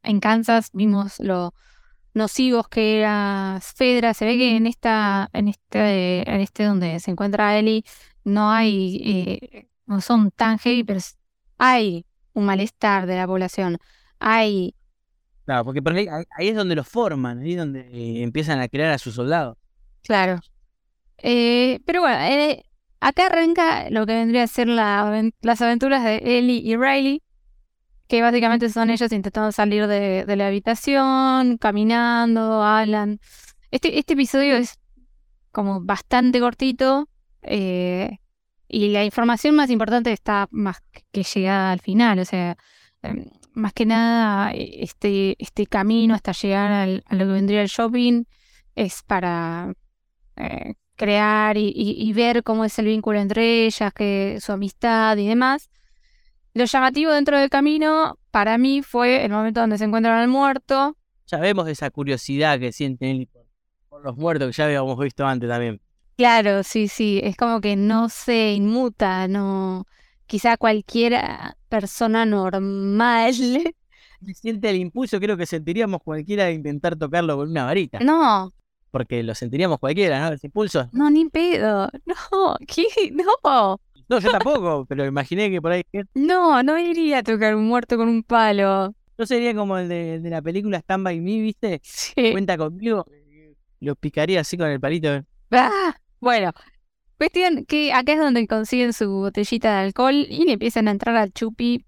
en 0.03 0.21
Kansas 0.21 0.71
vimos 0.73 1.19
lo 1.21 1.55
nocivos 2.15 2.69
que 2.69 2.99
era 2.99 3.61
Fedra. 3.63 4.15
Se 4.15 4.25
ve 4.25 4.37
que 4.37 4.57
en 4.57 4.67
esta, 4.67 5.29
en 5.33 5.49
este, 5.49 6.31
en 6.31 6.41
este 6.41 6.65
donde 6.65 7.01
se 7.01 7.11
encuentra 7.11 7.59
Ellie, 7.59 7.85
no 8.25 8.51
hay 8.51 9.03
eh, 9.05 9.71
no 9.91 10.01
son 10.01 10.31
tan 10.31 10.59
heavy, 10.59 10.85
pero 10.85 11.01
hay 11.59 12.07
un 12.33 12.45
malestar 12.45 13.07
de 13.07 13.17
la 13.17 13.27
población. 13.27 13.79
Hay... 14.21 14.75
Claro, 15.45 15.65
porque 15.65 15.83
ahí, 16.39 16.49
es 16.49 16.55
donde 16.55 16.77
los 16.77 16.87
forman, 16.87 17.41
ahí 17.41 17.53
es 17.53 17.59
donde 17.59 17.81
eh, 17.81 18.23
empiezan 18.23 18.61
a 18.61 18.69
crear 18.69 18.93
a 18.93 18.99
sus 18.99 19.17
soldados. 19.17 19.59
Claro. 20.05 20.41
Eh, 21.19 21.81
pero 21.85 22.03
bueno, 22.03 22.19
eh, 22.21 22.65
acá 23.01 23.27
arranca 23.27 23.91
lo 23.91 24.07
que 24.07 24.15
vendría 24.15 24.45
a 24.45 24.47
ser 24.47 24.69
las 24.69 25.61
aventuras 25.61 26.05
de 26.05 26.39
Ellie 26.39 26.63
y 26.65 26.77
Riley, 26.77 27.23
que 28.11 28.23
básicamente 28.23 28.69
son 28.71 28.91
ellos 28.91 29.13
intentando 29.13 29.53
salir 29.53 29.87
de, 29.87 30.25
la 30.37 30.49
habitación, 30.49 31.59
caminando, 31.59 32.65
hablan. 32.65 33.21
Este, 33.71 34.01
este 34.01 34.15
episodio 34.15 34.57
es 34.57 34.81
como 35.53 35.81
bastante 35.81 36.41
cortito. 36.41 37.09
Eh, 37.43 38.19
y 38.67 38.89
la 38.89 39.05
información 39.05 39.55
más 39.55 39.71
importante 39.71 40.13
está 40.13 40.49
más 40.51 40.83
que 41.13 41.23
llegada 41.23 41.71
al 41.71 41.81
final, 41.81 42.19
o 42.19 42.25
sea, 42.25 42.57
em, 43.03 43.27
más 43.55 43.73
que 43.73 43.87
nada 43.87 44.53
e, 44.55 44.83
este, 44.83 45.37
este 45.39 45.67
camino 45.67 46.15
hasta 46.15 46.33
llegar 46.33 46.73
al, 46.73 47.05
a 47.07 47.15
lo 47.15 47.27
que 47.27 47.33
vendría 47.33 47.63
el 47.63 47.69
shopping 47.69 48.25
es 48.75 49.05
para 49.05 49.73
eh, 50.37 50.75
crear 50.97 51.57
y, 51.57 52.13
ver 52.13 52.43
cómo 52.43 52.65
es 52.65 52.77
el 52.81 52.87
vínculo 52.87 53.21
entre 53.21 53.67
ellas, 53.67 53.93
que 53.95 54.39
su 54.41 54.51
amistad 54.51 55.17
y 55.17 55.29
demás. 55.29 55.71
Lo 56.53 56.65
llamativo 56.65 57.13
dentro 57.13 57.39
del 57.39 57.49
camino 57.49 58.19
para 58.31 58.59
mí 58.59 58.83
fue 58.83 59.25
el 59.25 59.31
momento 59.31 59.61
donde 59.61 59.79
se 59.79 59.85
encuentran 59.85 60.19
al 60.19 60.29
muerto. 60.29 60.97
Ya 61.27 61.39
vemos 61.39 61.69
esa 61.69 61.91
curiosidad 61.91 62.59
que 62.59 62.73
sienten 62.73 63.09
él 63.09 63.29
por 63.89 64.03
los 64.03 64.17
muertos 64.17 64.49
que 64.49 64.53
ya 64.55 64.65
habíamos 64.65 64.99
visto 64.99 65.25
antes 65.25 65.49
también. 65.49 65.81
Claro, 66.17 66.63
sí, 66.65 66.89
sí, 66.89 67.21
es 67.23 67.37
como 67.37 67.61
que 67.61 67.77
no 67.77 68.09
se 68.09 68.53
inmuta, 68.53 69.27
no, 69.29 69.87
quizá 70.27 70.57
cualquier 70.57 71.15
persona 71.69 72.27
normal. 72.27 73.33
Siente 74.35 74.69
el 74.69 74.77
impulso, 74.77 75.19
creo 75.19 75.37
que 75.37 75.47
sentiríamos 75.47 76.03
cualquiera 76.03 76.45
de 76.45 76.53
intentar 76.53 76.97
tocarlo 76.97 77.37
con 77.37 77.51
una 77.51 77.65
varita. 77.65 78.01
No. 78.01 78.53
Porque 78.91 79.23
lo 79.23 79.35
sentiríamos 79.35 79.79
cualquiera, 79.79 80.21
¿no? 80.21 80.35
Ese 80.35 80.49
impulso. 80.49 80.89
No, 80.93 81.09
ni 81.11 81.29
pedo. 81.31 81.89
No, 82.05 82.57
¿qué? 82.67 82.85
No. 83.13 83.81
No, 84.11 84.19
yo 84.19 84.33
tampoco, 84.33 84.85
pero 84.87 85.07
imaginé 85.07 85.53
que 85.53 85.63
por 85.63 85.71
ahí. 85.71 85.85
No, 86.15 86.65
no 86.65 86.77
iría 86.77 87.19
a 87.19 87.23
tocar 87.23 87.55
un 87.55 87.69
muerto 87.69 87.97
con 87.97 88.09
un 88.09 88.25
palo. 88.25 88.93
No 89.17 89.25
sería 89.25 89.55
como 89.55 89.79
el 89.79 89.89
de, 89.89 90.21
la 90.25 90.43
película 90.43 90.79
Stand 90.79 91.05
By 91.05 91.21
Me, 91.21 91.41
¿viste? 91.41 91.81
Sí. 91.85 92.33
Cuenta 92.33 92.59
conmigo. 92.59 93.07
Lo 93.79 93.95
picaría 93.95 94.41
así 94.41 94.59
con 94.59 94.67
el 94.67 94.81
palito. 94.81 95.25
¡Ah! 95.53 95.95
Bueno, 96.19 96.51
cuestión 97.19 97.65
que 97.67 97.93
acá 97.93 98.15
es 98.15 98.19
donde 98.19 98.49
consiguen 98.49 98.93
su 98.93 99.09
botellita 99.11 99.75
de 99.75 99.87
alcohol 99.87 100.27
y 100.29 100.45
le 100.45 100.55
empiezan 100.55 100.89
a 100.89 100.91
entrar 100.91 101.15
al 101.15 101.33
chupi 101.33 101.87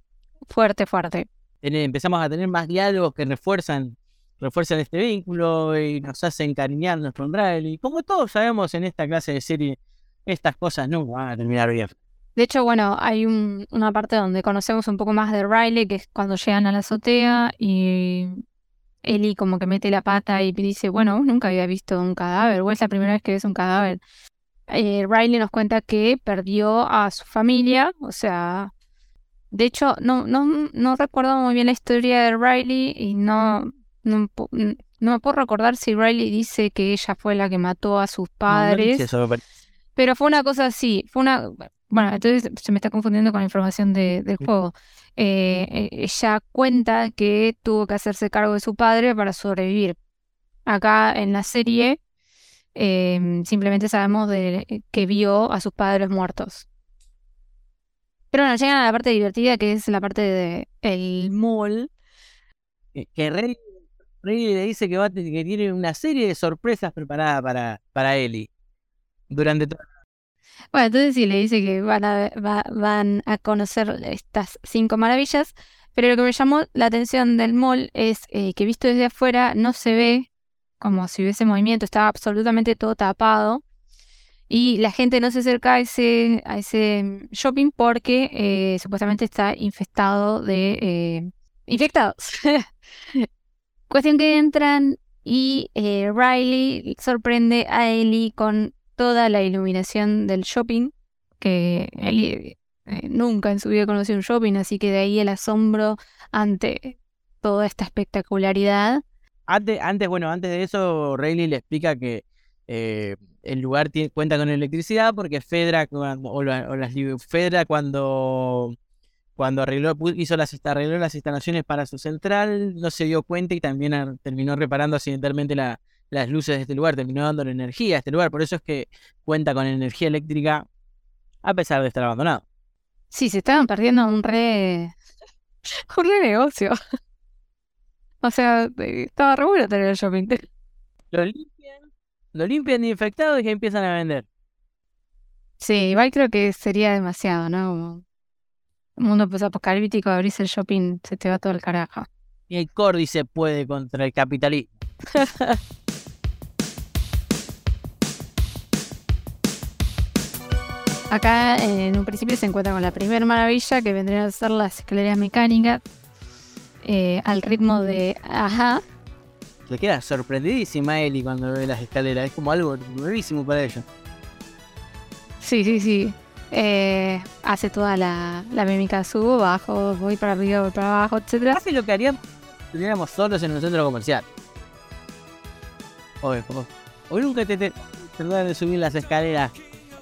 fuerte, 0.48 0.86
fuerte. 0.86 1.26
Empezamos 1.60 2.22
a 2.22 2.30
tener 2.30 2.46
más 2.46 2.68
diálogos 2.68 3.14
que 3.14 3.24
refuerzan, 3.24 3.96
refuerzan 4.38 4.78
este 4.78 4.98
vínculo 4.98 5.76
y 5.76 6.00
nos 6.00 6.22
hacen 6.22 6.54
cariñarnos 6.54 7.14
con 7.14 7.32
Riley. 7.32 7.78
Como 7.78 8.04
todos 8.04 8.30
sabemos 8.30 8.72
en 8.74 8.84
esta 8.84 9.08
clase 9.08 9.32
de 9.32 9.40
serie, 9.40 9.78
estas 10.24 10.56
cosas 10.56 10.88
no 10.88 11.04
van 11.04 11.30
a 11.30 11.36
terminar 11.36 11.68
bien. 11.68 11.88
De 12.34 12.44
hecho, 12.44 12.64
bueno, 12.64 12.96
hay 12.98 13.26
una 13.26 13.92
parte 13.92 14.16
donde 14.16 14.42
conocemos 14.42 14.88
un 14.88 14.96
poco 14.96 15.12
más 15.12 15.32
de 15.32 15.46
Riley, 15.46 15.86
que 15.86 15.96
es 15.96 16.08
cuando 16.12 16.36
llegan 16.36 16.66
a 16.66 16.72
la 16.72 16.78
azotea 16.78 17.52
y 17.58 18.26
Eli 19.02 19.34
como 19.34 19.58
que 19.58 19.66
mete 19.66 19.90
la 19.90 20.02
pata 20.02 20.42
y 20.42 20.52
dice, 20.52 20.88
bueno, 20.88 21.20
nunca 21.22 21.48
había 21.48 21.66
visto 21.66 22.00
un 22.00 22.14
cadáver, 22.14 22.62
o 22.62 22.70
es 22.70 22.80
la 22.80 22.88
primera 22.88 23.12
vez 23.12 23.22
que 23.22 23.32
ves 23.32 23.44
un 23.44 23.52
cadáver. 23.52 24.00
Eh, 24.68 25.06
Riley 25.08 25.38
nos 25.38 25.50
cuenta 25.50 25.82
que 25.82 26.18
perdió 26.22 26.88
a 26.88 27.10
su 27.10 27.24
familia, 27.24 27.92
o 28.00 28.12
sea, 28.12 28.72
de 29.50 29.64
hecho, 29.66 29.94
no, 30.00 30.26
no, 30.26 30.70
no 30.72 30.96
recuerdo 30.96 31.36
muy 31.36 31.52
bien 31.52 31.66
la 31.66 31.72
historia 31.72 32.22
de 32.22 32.36
Riley 32.38 32.94
y 32.96 33.14
no, 33.14 33.70
no, 34.02 34.30
me 35.00 35.20
puedo 35.20 35.36
recordar 35.36 35.76
si 35.76 35.94
Riley 35.94 36.30
dice 36.30 36.70
que 36.70 36.92
ella 36.92 37.14
fue 37.18 37.34
la 37.34 37.50
que 37.50 37.58
mató 37.58 37.98
a 37.98 38.06
sus 38.06 38.30
padres. 38.30 38.96
pero 39.94 40.16
fue 40.16 40.26
una 40.26 40.42
cosa 40.42 40.66
así, 40.66 41.04
fue 41.10 41.20
una... 41.22 41.50
Bueno, 41.92 42.10
entonces 42.14 42.50
se 42.58 42.72
me 42.72 42.78
está 42.78 42.88
confundiendo 42.88 43.32
con 43.32 43.42
la 43.42 43.44
información 43.44 43.92
de, 43.92 44.22
del 44.22 44.38
juego. 44.38 44.72
Eh, 45.14 45.66
eh, 45.70 45.88
ella 45.92 46.40
cuenta 46.50 47.10
que 47.10 47.54
tuvo 47.62 47.86
que 47.86 47.92
hacerse 47.92 48.30
cargo 48.30 48.54
de 48.54 48.60
su 48.60 48.74
padre 48.74 49.14
para 49.14 49.34
sobrevivir. 49.34 49.98
Acá 50.64 51.12
en 51.12 51.34
la 51.34 51.42
serie 51.42 52.00
em, 52.72 53.44
simplemente 53.44 53.90
sabemos 53.90 54.30
de 54.30 54.82
que 54.90 55.04
vio 55.04 55.52
a 55.52 55.60
sus 55.60 55.74
padres 55.74 56.08
muertos. 56.08 56.66
Pero 58.30 58.44
bueno, 58.44 58.56
llegan 58.56 58.78
a 58.78 58.84
la 58.86 58.92
parte 58.92 59.10
divertida 59.10 59.58
que 59.58 59.72
es 59.72 59.86
la 59.88 60.00
parte 60.00 60.22
del 60.22 60.68
el 60.80 61.30
mall. 61.30 61.90
Que 62.94 63.28
Rey, 63.28 63.54
le 64.22 64.64
dice 64.64 64.88
que, 64.88 64.96
va, 64.96 65.10
que 65.10 65.44
tiene 65.44 65.74
una 65.74 65.92
serie 65.92 66.26
de 66.26 66.34
sorpresas 66.34 66.90
preparadas 66.94 67.42
para, 67.42 67.82
para 67.92 68.16
Ellie 68.16 68.48
durante 69.28 69.66
toda 69.66 69.91
bueno, 70.70 70.86
entonces 70.86 71.14
sí, 71.14 71.26
le 71.26 71.40
dice 71.40 71.62
que 71.62 71.80
van 71.82 72.04
a, 72.04 73.38
conocer 73.38 74.00
estas 74.04 74.58
cinco 74.62 74.96
maravillas, 74.96 75.54
pero 75.94 76.08
lo 76.08 76.16
que 76.16 76.22
me 76.22 76.32
llamó 76.32 76.62
la 76.72 76.86
atención 76.86 77.36
del 77.36 77.54
mall 77.54 77.90
es 77.94 78.20
eh, 78.28 78.54
que 78.54 78.64
visto 78.64 78.88
desde 78.88 79.06
afuera 79.06 79.54
no 79.54 79.72
se 79.72 79.94
ve 79.94 80.32
como 80.78 81.06
si 81.08 81.22
hubiese 81.22 81.44
movimiento, 81.44 81.84
estaba 81.84 82.08
absolutamente 82.08 82.74
todo 82.74 82.96
tapado 82.96 83.62
y 84.48 84.78
la 84.78 84.90
gente 84.90 85.20
no 85.20 85.30
se 85.30 85.40
acerca 85.40 85.74
a 85.74 85.80
ese, 85.80 86.42
a 86.44 86.58
ese 86.58 87.28
shopping 87.30 87.70
porque 87.70 88.28
eh, 88.32 88.78
supuestamente 88.80 89.24
está 89.24 89.54
infestado 89.56 90.42
de 90.42 90.78
eh, 90.82 91.30
infectados. 91.66 92.32
Cuestión 93.88 94.18
que 94.18 94.38
entran 94.38 94.98
y 95.24 95.70
Riley 95.74 96.96
sorprende 96.98 97.66
a 97.68 97.88
Ellie 97.90 98.32
con 98.32 98.74
toda 99.02 99.28
la 99.28 99.42
iluminación 99.42 100.28
del 100.28 100.42
shopping, 100.42 100.90
que 101.40 101.88
él 101.98 102.56
eh, 102.86 103.08
nunca 103.08 103.50
en 103.50 103.58
su 103.58 103.68
vida 103.68 103.84
conoció 103.84 104.14
un 104.14 104.20
shopping, 104.20 104.54
así 104.54 104.78
que 104.78 104.92
de 104.92 104.98
ahí 104.98 105.18
el 105.18 105.28
asombro 105.28 105.96
ante 106.30 107.00
toda 107.40 107.66
esta 107.66 107.84
espectacularidad. 107.84 109.02
Antes, 109.46 109.80
antes 109.80 110.06
bueno, 110.06 110.30
antes 110.30 110.52
de 110.52 110.62
eso, 110.62 111.16
Rayleigh 111.16 111.48
le 111.48 111.56
explica 111.56 111.96
que 111.96 112.24
eh, 112.68 113.16
el 113.42 113.58
lugar 113.58 113.88
tiene, 113.88 114.10
cuenta 114.10 114.38
con 114.38 114.48
electricidad 114.48 115.12
porque 115.16 115.40
Fedra, 115.40 115.88
o, 115.90 116.44
las, 116.44 116.94
Fedra 117.26 117.64
cuando, 117.64 118.76
cuando 119.34 119.62
arregló, 119.62 119.96
hizo 120.14 120.36
las, 120.36 120.56
arregló 120.62 120.96
las 120.98 121.16
instalaciones 121.16 121.64
para 121.64 121.86
su 121.86 121.98
central, 121.98 122.76
no 122.76 122.88
se 122.92 123.06
dio 123.06 123.24
cuenta 123.24 123.52
y 123.56 123.60
también 123.60 124.20
terminó 124.22 124.54
reparando 124.54 124.94
accidentalmente 124.94 125.56
la, 125.56 125.80
las 126.12 126.28
luces 126.28 126.56
de 126.56 126.62
este 126.62 126.74
lugar, 126.74 126.94
terminó 126.94 127.24
dando 127.24 127.42
energía 127.42 127.96
a 127.96 127.98
este 128.00 128.10
lugar, 128.10 128.30
por 128.30 128.42
eso 128.42 128.56
es 128.56 128.62
que 128.62 128.88
cuenta 129.24 129.54
con 129.54 129.66
energía 129.66 130.08
eléctrica 130.08 130.66
a 131.40 131.54
pesar 131.54 131.80
de 131.80 131.88
estar 131.88 132.04
abandonado. 132.04 132.44
Sí, 133.08 133.30
se 133.30 133.38
estaban 133.38 133.66
perdiendo 133.66 134.06
un 134.06 134.22
re, 134.22 134.94
un 135.96 136.04
re 136.04 136.20
negocio. 136.22 136.72
O 138.20 138.30
sea, 138.30 138.64
eh, 138.64 139.04
estaba 139.06 139.36
re 139.36 139.46
bueno 139.46 139.66
tener 139.66 139.86
el 139.86 139.96
shopping. 139.96 140.28
Lo 141.10 141.24
limpian, 141.24 141.92
lo 142.32 142.46
limpian 142.46 142.82
de 142.82 142.88
infectado 142.88 143.40
y 143.40 143.48
empiezan 143.48 143.82
a 143.82 143.94
vender. 143.94 144.26
Sí, 145.56 145.74
igual 145.74 146.10
creo 146.10 146.28
que 146.28 146.52
sería 146.52 146.92
demasiado, 146.92 147.48
¿no? 147.48 147.70
Como 147.70 148.04
un 148.96 149.04
mundo 149.04 149.28
pues 149.30 149.42
apocalíptico, 149.42 150.10
abrís 150.10 150.38
el 150.40 150.46
shopping, 150.46 150.98
se 151.02 151.16
te 151.16 151.30
va 151.30 151.38
todo 151.38 151.54
el 151.54 151.62
carajo. 151.62 152.04
Y 152.48 152.58
el 152.58 152.70
Cordy 152.70 153.06
se 153.06 153.24
puede 153.24 153.66
contra 153.66 154.04
el 154.04 154.12
capitalismo. 154.12 154.70
Acá 161.12 161.56
en 161.56 161.98
un 161.98 162.06
principio 162.06 162.38
se 162.38 162.46
encuentra 162.46 162.72
con 162.72 162.80
la 162.80 162.90
primera 162.90 163.26
maravilla 163.26 163.82
que 163.82 163.92
vendrían 163.92 164.22
a 164.22 164.30
ser 164.30 164.50
las 164.50 164.78
escaleras 164.78 165.18
mecánicas 165.18 165.82
eh, 166.84 167.20
al 167.26 167.42
ritmo 167.42 167.82
de 167.82 168.16
ajá. 168.22 168.80
Se 169.68 169.76
queda 169.76 170.00
sorprendidísima 170.00 171.02
Eli 171.02 171.22
cuando 171.22 171.52
ve 171.52 171.66
las 171.66 171.82
escaleras. 171.82 172.24
Es 172.24 172.32
como 172.32 172.50
algo 172.50 172.78
nuevísimo 172.96 173.44
para 173.44 173.62
ella. 173.62 173.82
Sí, 175.38 175.62
sí, 175.64 175.80
sí. 175.80 176.14
Eh, 176.50 177.22
hace 177.42 177.68
toda 177.68 177.98
la, 177.98 178.42
la 178.50 178.64
mímica, 178.64 179.04
subo, 179.04 179.36
bajo, 179.36 179.94
voy 179.96 180.16
para 180.16 180.32
arriba, 180.32 180.62
voy 180.62 180.70
para 180.70 181.00
abajo, 181.00 181.18
etcétera. 181.18 181.58
Hace 181.58 181.72
lo 181.72 181.82
que 181.82 181.92
haríamos 181.92 182.22
si 182.22 182.64
estuviéramos 182.68 183.10
solos 183.10 183.42
en 183.42 183.52
un 183.52 183.60
centro 183.60 183.84
comercial. 183.84 184.24
Oye, 186.22 186.42
hoy 187.10 187.20
nunca 187.20 187.44
te, 187.44 187.58
te 187.58 187.70
trataron 188.16 188.48
de 188.48 188.54
subir 188.54 188.78
las 188.78 188.94
escaleras 188.94 189.52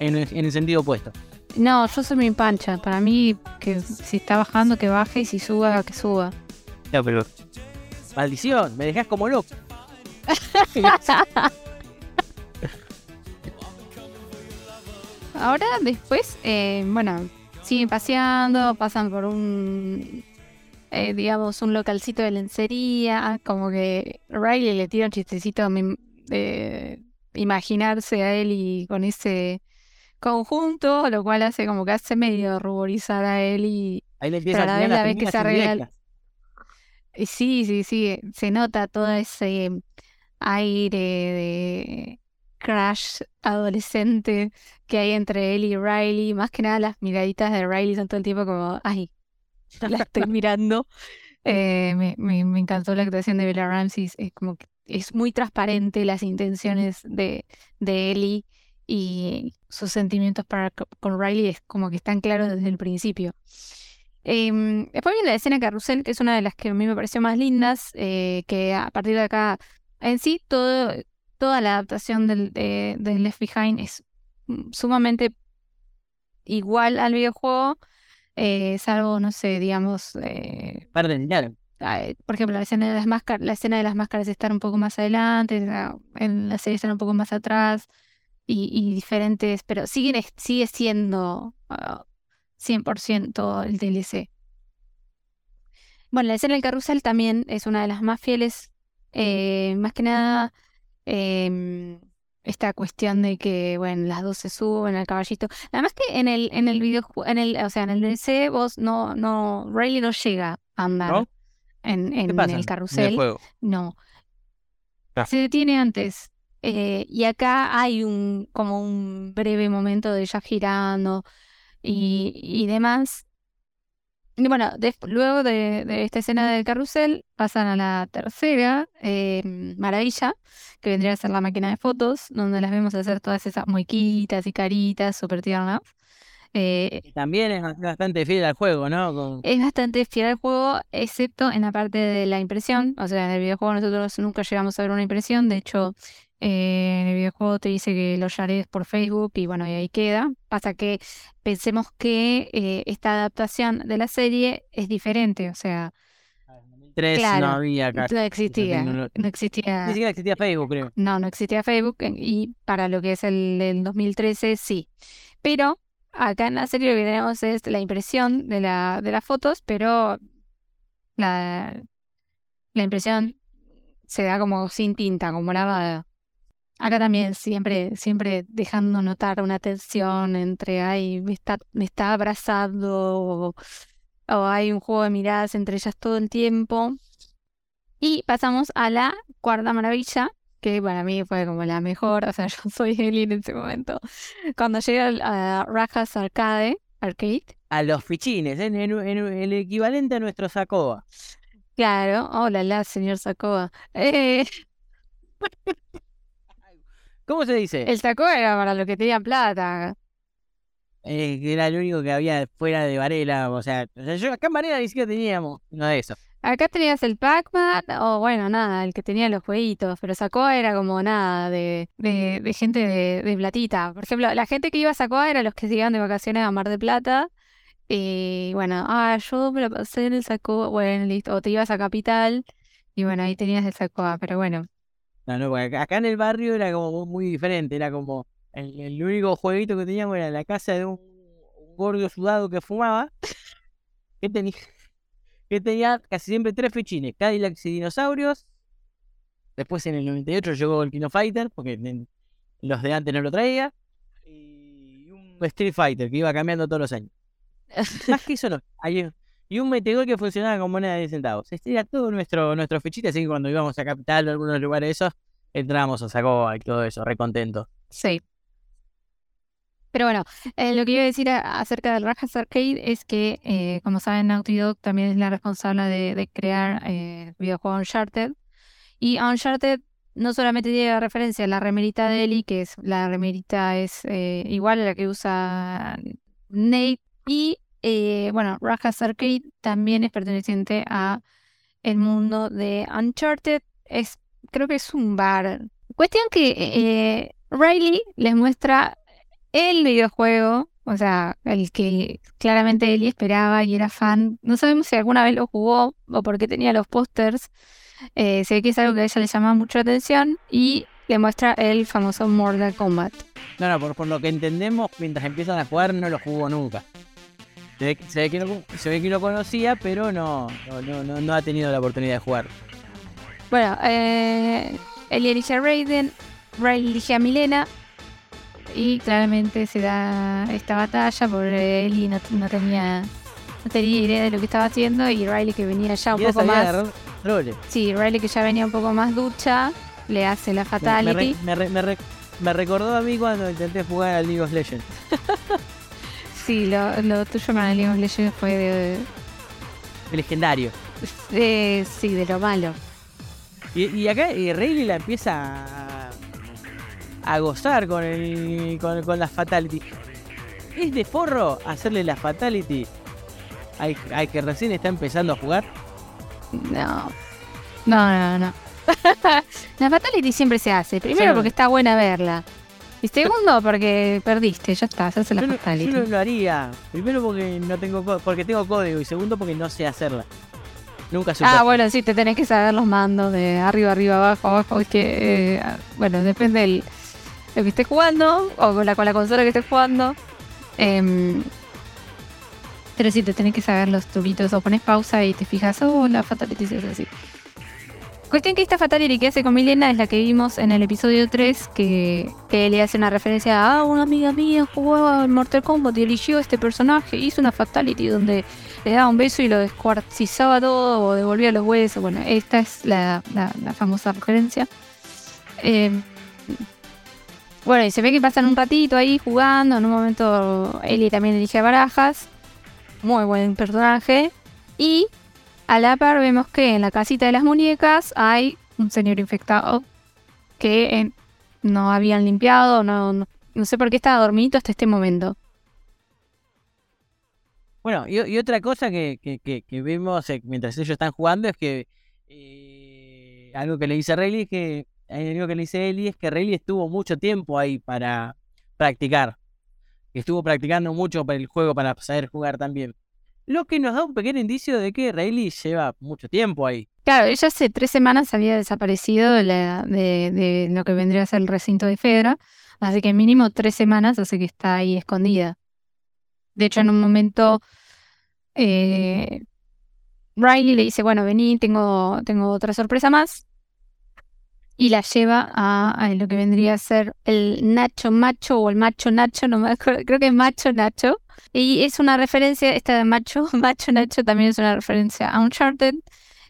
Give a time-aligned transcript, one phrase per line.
[0.01, 1.11] en, el- en el sentido opuesto.
[1.55, 2.77] No, yo soy mi pancha.
[2.77, 6.31] Para mí, que si está bajando, que baje y si suba, que suba.
[6.91, 7.25] Ya, pero.
[8.15, 9.49] Maldición, me dejás como loco.
[15.33, 17.27] Ahora, después, eh, bueno,
[17.63, 20.23] siguen paseando, pasan por un,
[20.91, 26.99] eh, digamos, un localcito de lencería, como que Riley le tira un chistecito de
[27.33, 29.61] imaginarse a él y con ese
[30.21, 34.59] conjunto, lo cual hace como que hace medio ruborizar a él y Ahí le empieza
[34.59, 35.91] Pero a la vez la vez que se arregla
[37.15, 39.69] y sí, sí, sí, se nota todo ese
[40.39, 42.19] aire de
[42.57, 44.51] crush adolescente
[44.87, 46.33] que hay entre él y Riley.
[46.33, 49.11] Más que nada las miraditas de Riley son todo el tiempo como, ay,
[49.81, 50.87] la estoy mirando.
[51.43, 54.09] Eh, me, me, me encantó la actuación de Bella Ramsey.
[54.17, 57.45] Es como que es muy transparente las intenciones de,
[57.79, 58.45] de Ellie
[58.93, 63.31] y sus sentimientos para co- con Riley es como que están claros desde el principio.
[64.25, 66.93] Em, después viene la escena carrusel, que es una de las que a mí me
[66.93, 69.57] pareció más lindas, eh, que a partir de acá,
[70.01, 70.91] en sí, todo,
[71.37, 74.03] toda la adaptación del, de, Left Behind es
[74.47, 75.33] mm, sumamente
[76.43, 77.79] igual al videojuego,
[78.35, 80.89] eh, salvo, no sé, digamos, eh,
[81.79, 84.59] ay, por ejemplo, la escena de las máscaras, la escena de las máscaras está un
[84.59, 87.87] poco más adelante, la- en la serie están un poco más atrás
[88.47, 92.05] y, y diferentes, pero siguen, es- sigue siendo ah,
[92.59, 94.29] 100% el DLC.
[96.11, 98.71] Bueno, la escena del carrusel también es una de las más fieles,
[99.13, 100.53] eh, más que nada
[101.05, 102.01] em,
[102.43, 105.47] esta cuestión de que, bueno, las dos se suben al caballito.
[105.71, 108.77] Además que en el, en el videojuego, en el, o sea, en el DLC vos
[108.77, 111.19] no, no, Riley no llega a andar ¿No?
[111.83, 113.05] en, ¿Qué en el En carrusel.
[113.05, 113.39] el juego.
[113.61, 113.95] No.
[115.15, 115.25] Ah.
[115.25, 116.29] Se detiene antes.
[116.63, 121.23] Eh, y acá hay un, como un breve momento de ella girando
[121.81, 123.25] y, y demás.
[124.37, 129.41] Y bueno, des- luego de, de esta escena del carrusel, pasan a la tercera eh,
[129.77, 130.33] maravilla,
[130.79, 134.47] que vendría a ser la máquina de fotos, donde las vemos hacer todas esas muequitas
[134.47, 135.79] y caritas súper tiernas.
[136.53, 139.13] Eh, También es bastante fiel al juego, ¿no?
[139.13, 142.95] Con- es bastante fiel al juego, excepto en la parte de la impresión.
[142.97, 145.49] O sea, en el videojuego nosotros nunca llegamos a ver una impresión.
[145.49, 145.93] De hecho,
[146.41, 149.87] eh, en el videojuego te dice que lo shares por Facebook y bueno, y ahí
[149.89, 150.31] queda.
[150.49, 150.99] Pasa que
[151.43, 155.49] pensemos que eh, esta adaptación de la serie es diferente.
[155.49, 155.93] O sea,
[156.49, 158.15] En 2003 Claro, no había casi.
[158.15, 158.83] no existía.
[158.83, 159.87] No Ni existía.
[159.87, 160.91] siquiera existía Facebook, creo.
[160.95, 164.89] No, no existía Facebook eh, y para lo que es el del 2013 sí.
[165.41, 165.79] Pero
[166.11, 169.61] acá en la serie lo que tenemos es la impresión de la, de las fotos,
[169.65, 170.17] pero
[171.15, 171.81] la,
[172.73, 173.35] la impresión
[174.07, 176.05] se da como sin tinta, como lavada.
[176.81, 183.19] Acá también siempre, siempre dejando notar una tensión entre, ay, me está, me está abrazando,
[183.19, 183.55] o,
[184.27, 186.93] o hay un juego de miradas entre ellas todo el tiempo.
[187.99, 192.47] Y pasamos a la cuarta maravilla, que para mí fue como la mejor, o sea,
[192.47, 193.99] yo soy Ellie en ese momento.
[194.57, 195.09] Cuando llega
[195.61, 201.05] a Rajas Arcade, Arcade, A los fichines, en, en- en el equivalente a nuestro Sacoa.
[201.75, 203.71] claro, hola, la señor Sacoa.
[203.93, 204.45] Eh,
[207.31, 207.83] ¿Cómo se dice?
[207.83, 209.95] el Sacoa era para los que tenían plata.
[211.05, 213.49] Eh, que era lo único que había fuera de Varela.
[213.49, 216.17] O sea, o sea, yo acá en Varela ni siquiera teníamos uno de esos.
[216.41, 220.75] Acá tenías el Pac-Man, o bueno, nada, el que tenía los jueguitos, pero Sacoa era
[220.75, 223.93] como nada, de, de, de gente de, de platita.
[223.93, 226.43] Por ejemplo, la gente que iba a Sacoa eran los que se iban de vacaciones
[226.43, 227.29] a Mar del Plata.
[227.87, 231.71] Y bueno, ah, yo me la pasé en el Sacoa, bueno, listo, o te ibas
[231.71, 232.43] a Capital,
[232.93, 234.65] y bueno, ahí tenías el Sacoa, pero bueno.
[235.25, 237.75] No, no, porque acá, en el barrio era como muy diferente.
[237.75, 238.27] Era como.
[238.53, 240.99] El, el único jueguito que teníamos era la casa de un,
[241.57, 243.11] un gordo sudado que fumaba.
[244.19, 244.53] Que tenía,
[245.49, 248.45] que tenía casi siempre tres fichines, Cadillacs y dinosaurios.
[249.55, 252.05] Después en el 98 llegó el Kino Fighter, porque
[252.61, 253.73] los de antes no lo traía.
[254.25, 257.11] Y un Street Fighter que iba cambiando todos los años.
[258.07, 258.61] Más que eso no.
[259.51, 261.51] Y un Metegol que funcionaba con moneda de 10 centavos.
[261.51, 264.87] Este era todo nuestro, nuestro fichita, así que cuando íbamos a Capital o algunos lugares
[264.87, 265.13] de esos,
[265.51, 267.67] entrábamos a Sacoa y todo eso, re contento.
[267.89, 268.21] Sí.
[269.91, 270.23] Pero bueno,
[270.55, 274.27] eh, lo que iba a decir acerca del Rajas Arcade es que, eh, como saben,
[274.27, 278.31] Naughty Dog también es la responsable de, crear eh, videojuegos Uncharted.
[278.99, 279.81] Y Uncharted
[280.15, 284.43] no solamente tiene referencia a la remerita de Ellie, que es la remerita es eh,
[284.45, 285.99] igual a la que usa
[286.47, 287.01] Nate.
[287.27, 291.21] Y bueno, Rajas Arcade también es perteneciente a
[291.83, 293.61] el mundo de Uncharted.
[293.85, 294.19] Es,
[294.51, 295.61] creo que es un bar.
[295.95, 298.97] Cuestión que Riley les muestra
[299.51, 304.39] el videojuego, o sea, el que claramente Ellie esperaba y era fan.
[304.41, 307.49] No sabemos si alguna vez lo jugó o porque tenía los pósters.
[308.15, 311.19] Eh, sé que es algo que a ella le llama mucho la atención y le
[311.19, 313.13] muestra el famoso Mortal Kombat.
[313.59, 316.83] No, no, por, lo que entendemos, mientras empiezan a jugar no lo jugó nunca.
[317.81, 320.45] Se ve, que, lo, conocía, pero no,
[320.83, 322.45] no, no, ha tenido la oportunidad de jugar.
[323.49, 324.77] Bueno, eh,
[325.09, 326.11] Ellie elige a Raiden,
[326.59, 327.67] Riley elige a Milena,
[328.75, 334.29] y claramente se da esta batalla porque Ellie no, no, tenía no tenía idea de
[334.29, 336.85] lo que estaba haciendo y Riley que venía ya un poco más
[337.67, 339.71] sí Riley que ya venía un poco más ducha
[340.07, 341.35] le hace la fatality.
[341.43, 341.55] me,
[342.39, 344.85] me, recordó a mí cuando intenté jugar al League of Legends
[346.45, 348.97] sí lo, lo tuyo con el League of Legends fue de,
[350.11, 350.71] legendario
[351.29, 352.73] sí de lo malo
[353.73, 356.09] y, y acá y Riley la empieza
[357.23, 359.81] a gozar con, el, con, con la Fatality.
[360.75, 362.85] ¿Es de forro hacerle la Fatality
[364.13, 365.63] hay que recién está empezando a jugar?
[366.51, 367.09] No.
[367.85, 368.53] No, no, no.
[369.79, 371.01] la Fatality siempre se hace.
[371.01, 372.43] Primero porque está buena verla.
[373.01, 375.91] Y segundo porque perdiste, ya está, se hace la Fatality.
[375.91, 376.69] Yo no lo haría.
[376.91, 380.25] Primero porque no tengo porque tengo código y segundo porque no sé hacerla.
[381.11, 381.49] Nunca supe.
[381.49, 384.79] Ah, bueno, sí, te tenés que saber los mandos de arriba, arriba, abajo, abajo.
[384.79, 385.63] Es que, eh,
[385.97, 386.83] bueno, depende del
[387.55, 390.15] lo que estés jugando o con la, con la consola que estés jugando.
[390.77, 391.43] Em,
[392.95, 396.07] pero sí, te tenés que saber los truquitos o pones pausa y te fijas, oh,
[396.07, 397.07] la Fatality es así.
[398.31, 401.29] Cuestión que esta Fatality que hace con Milena es la que vimos en el episodio
[401.29, 406.03] 3, que, que le hace una referencia a una amiga mía jugaba Mortal Kombat y
[406.03, 408.45] eligió este personaje, hizo una Fatality donde
[408.85, 412.01] le daba un beso y lo descuartizaba todo o devolvía los huesos.
[412.01, 414.65] Bueno, esta es la, la, famosa referencia.
[415.61, 415.91] Eh,
[417.65, 419.75] bueno, y se ve que pasan un ratito ahí jugando.
[419.75, 422.29] En un momento Ellie también elige a Barajas.
[423.03, 424.31] Muy buen personaje.
[424.77, 425.07] Y
[425.71, 429.85] a la par vemos que en la casita de las muñecas hay un señor infectado
[430.59, 431.11] que eh,
[431.61, 432.83] no habían limpiado.
[432.83, 433.25] No, no,
[433.63, 435.37] sé por qué estaba dormido hasta este momento.
[437.83, 441.87] Bueno, y, otra cosa que, que, vemos eh, mientras ellos están jugando es que
[442.27, 446.29] eh, algo que le dice Rayleigh es que algo que le dice Eli es que
[446.29, 448.35] Rayleigh estuvo mucho tiempo ahí para
[448.75, 449.37] practicar.
[450.13, 452.93] Estuvo practicando mucho para el juego para saber jugar también.
[453.45, 456.87] Lo que nos da un pequeño indicio de que Rayleigh lleva mucho tiempo ahí.
[457.03, 461.85] Claro, ella hace tres semanas había desaparecido de, lo que vendría a ser el recinto
[461.85, 462.37] de Fedra.
[462.79, 465.57] Así que mínimo tres semanas hace que está ahí escondida.
[466.53, 467.61] De hecho, en un momento
[468.55, 469.41] eh,
[470.35, 473.45] Riley le dice, bueno, vení, tengo, tengo otra sorpresa más
[474.81, 479.11] y la lleva a, lo que vendría a ser el Nacho Macho o el Macho
[479.11, 481.20] Nacho, no me acuerdo, creo que es Macho Nacho.
[481.53, 485.95] Y es una referencia, esta de Macho, Macho Nacho también es una referencia a Uncharted,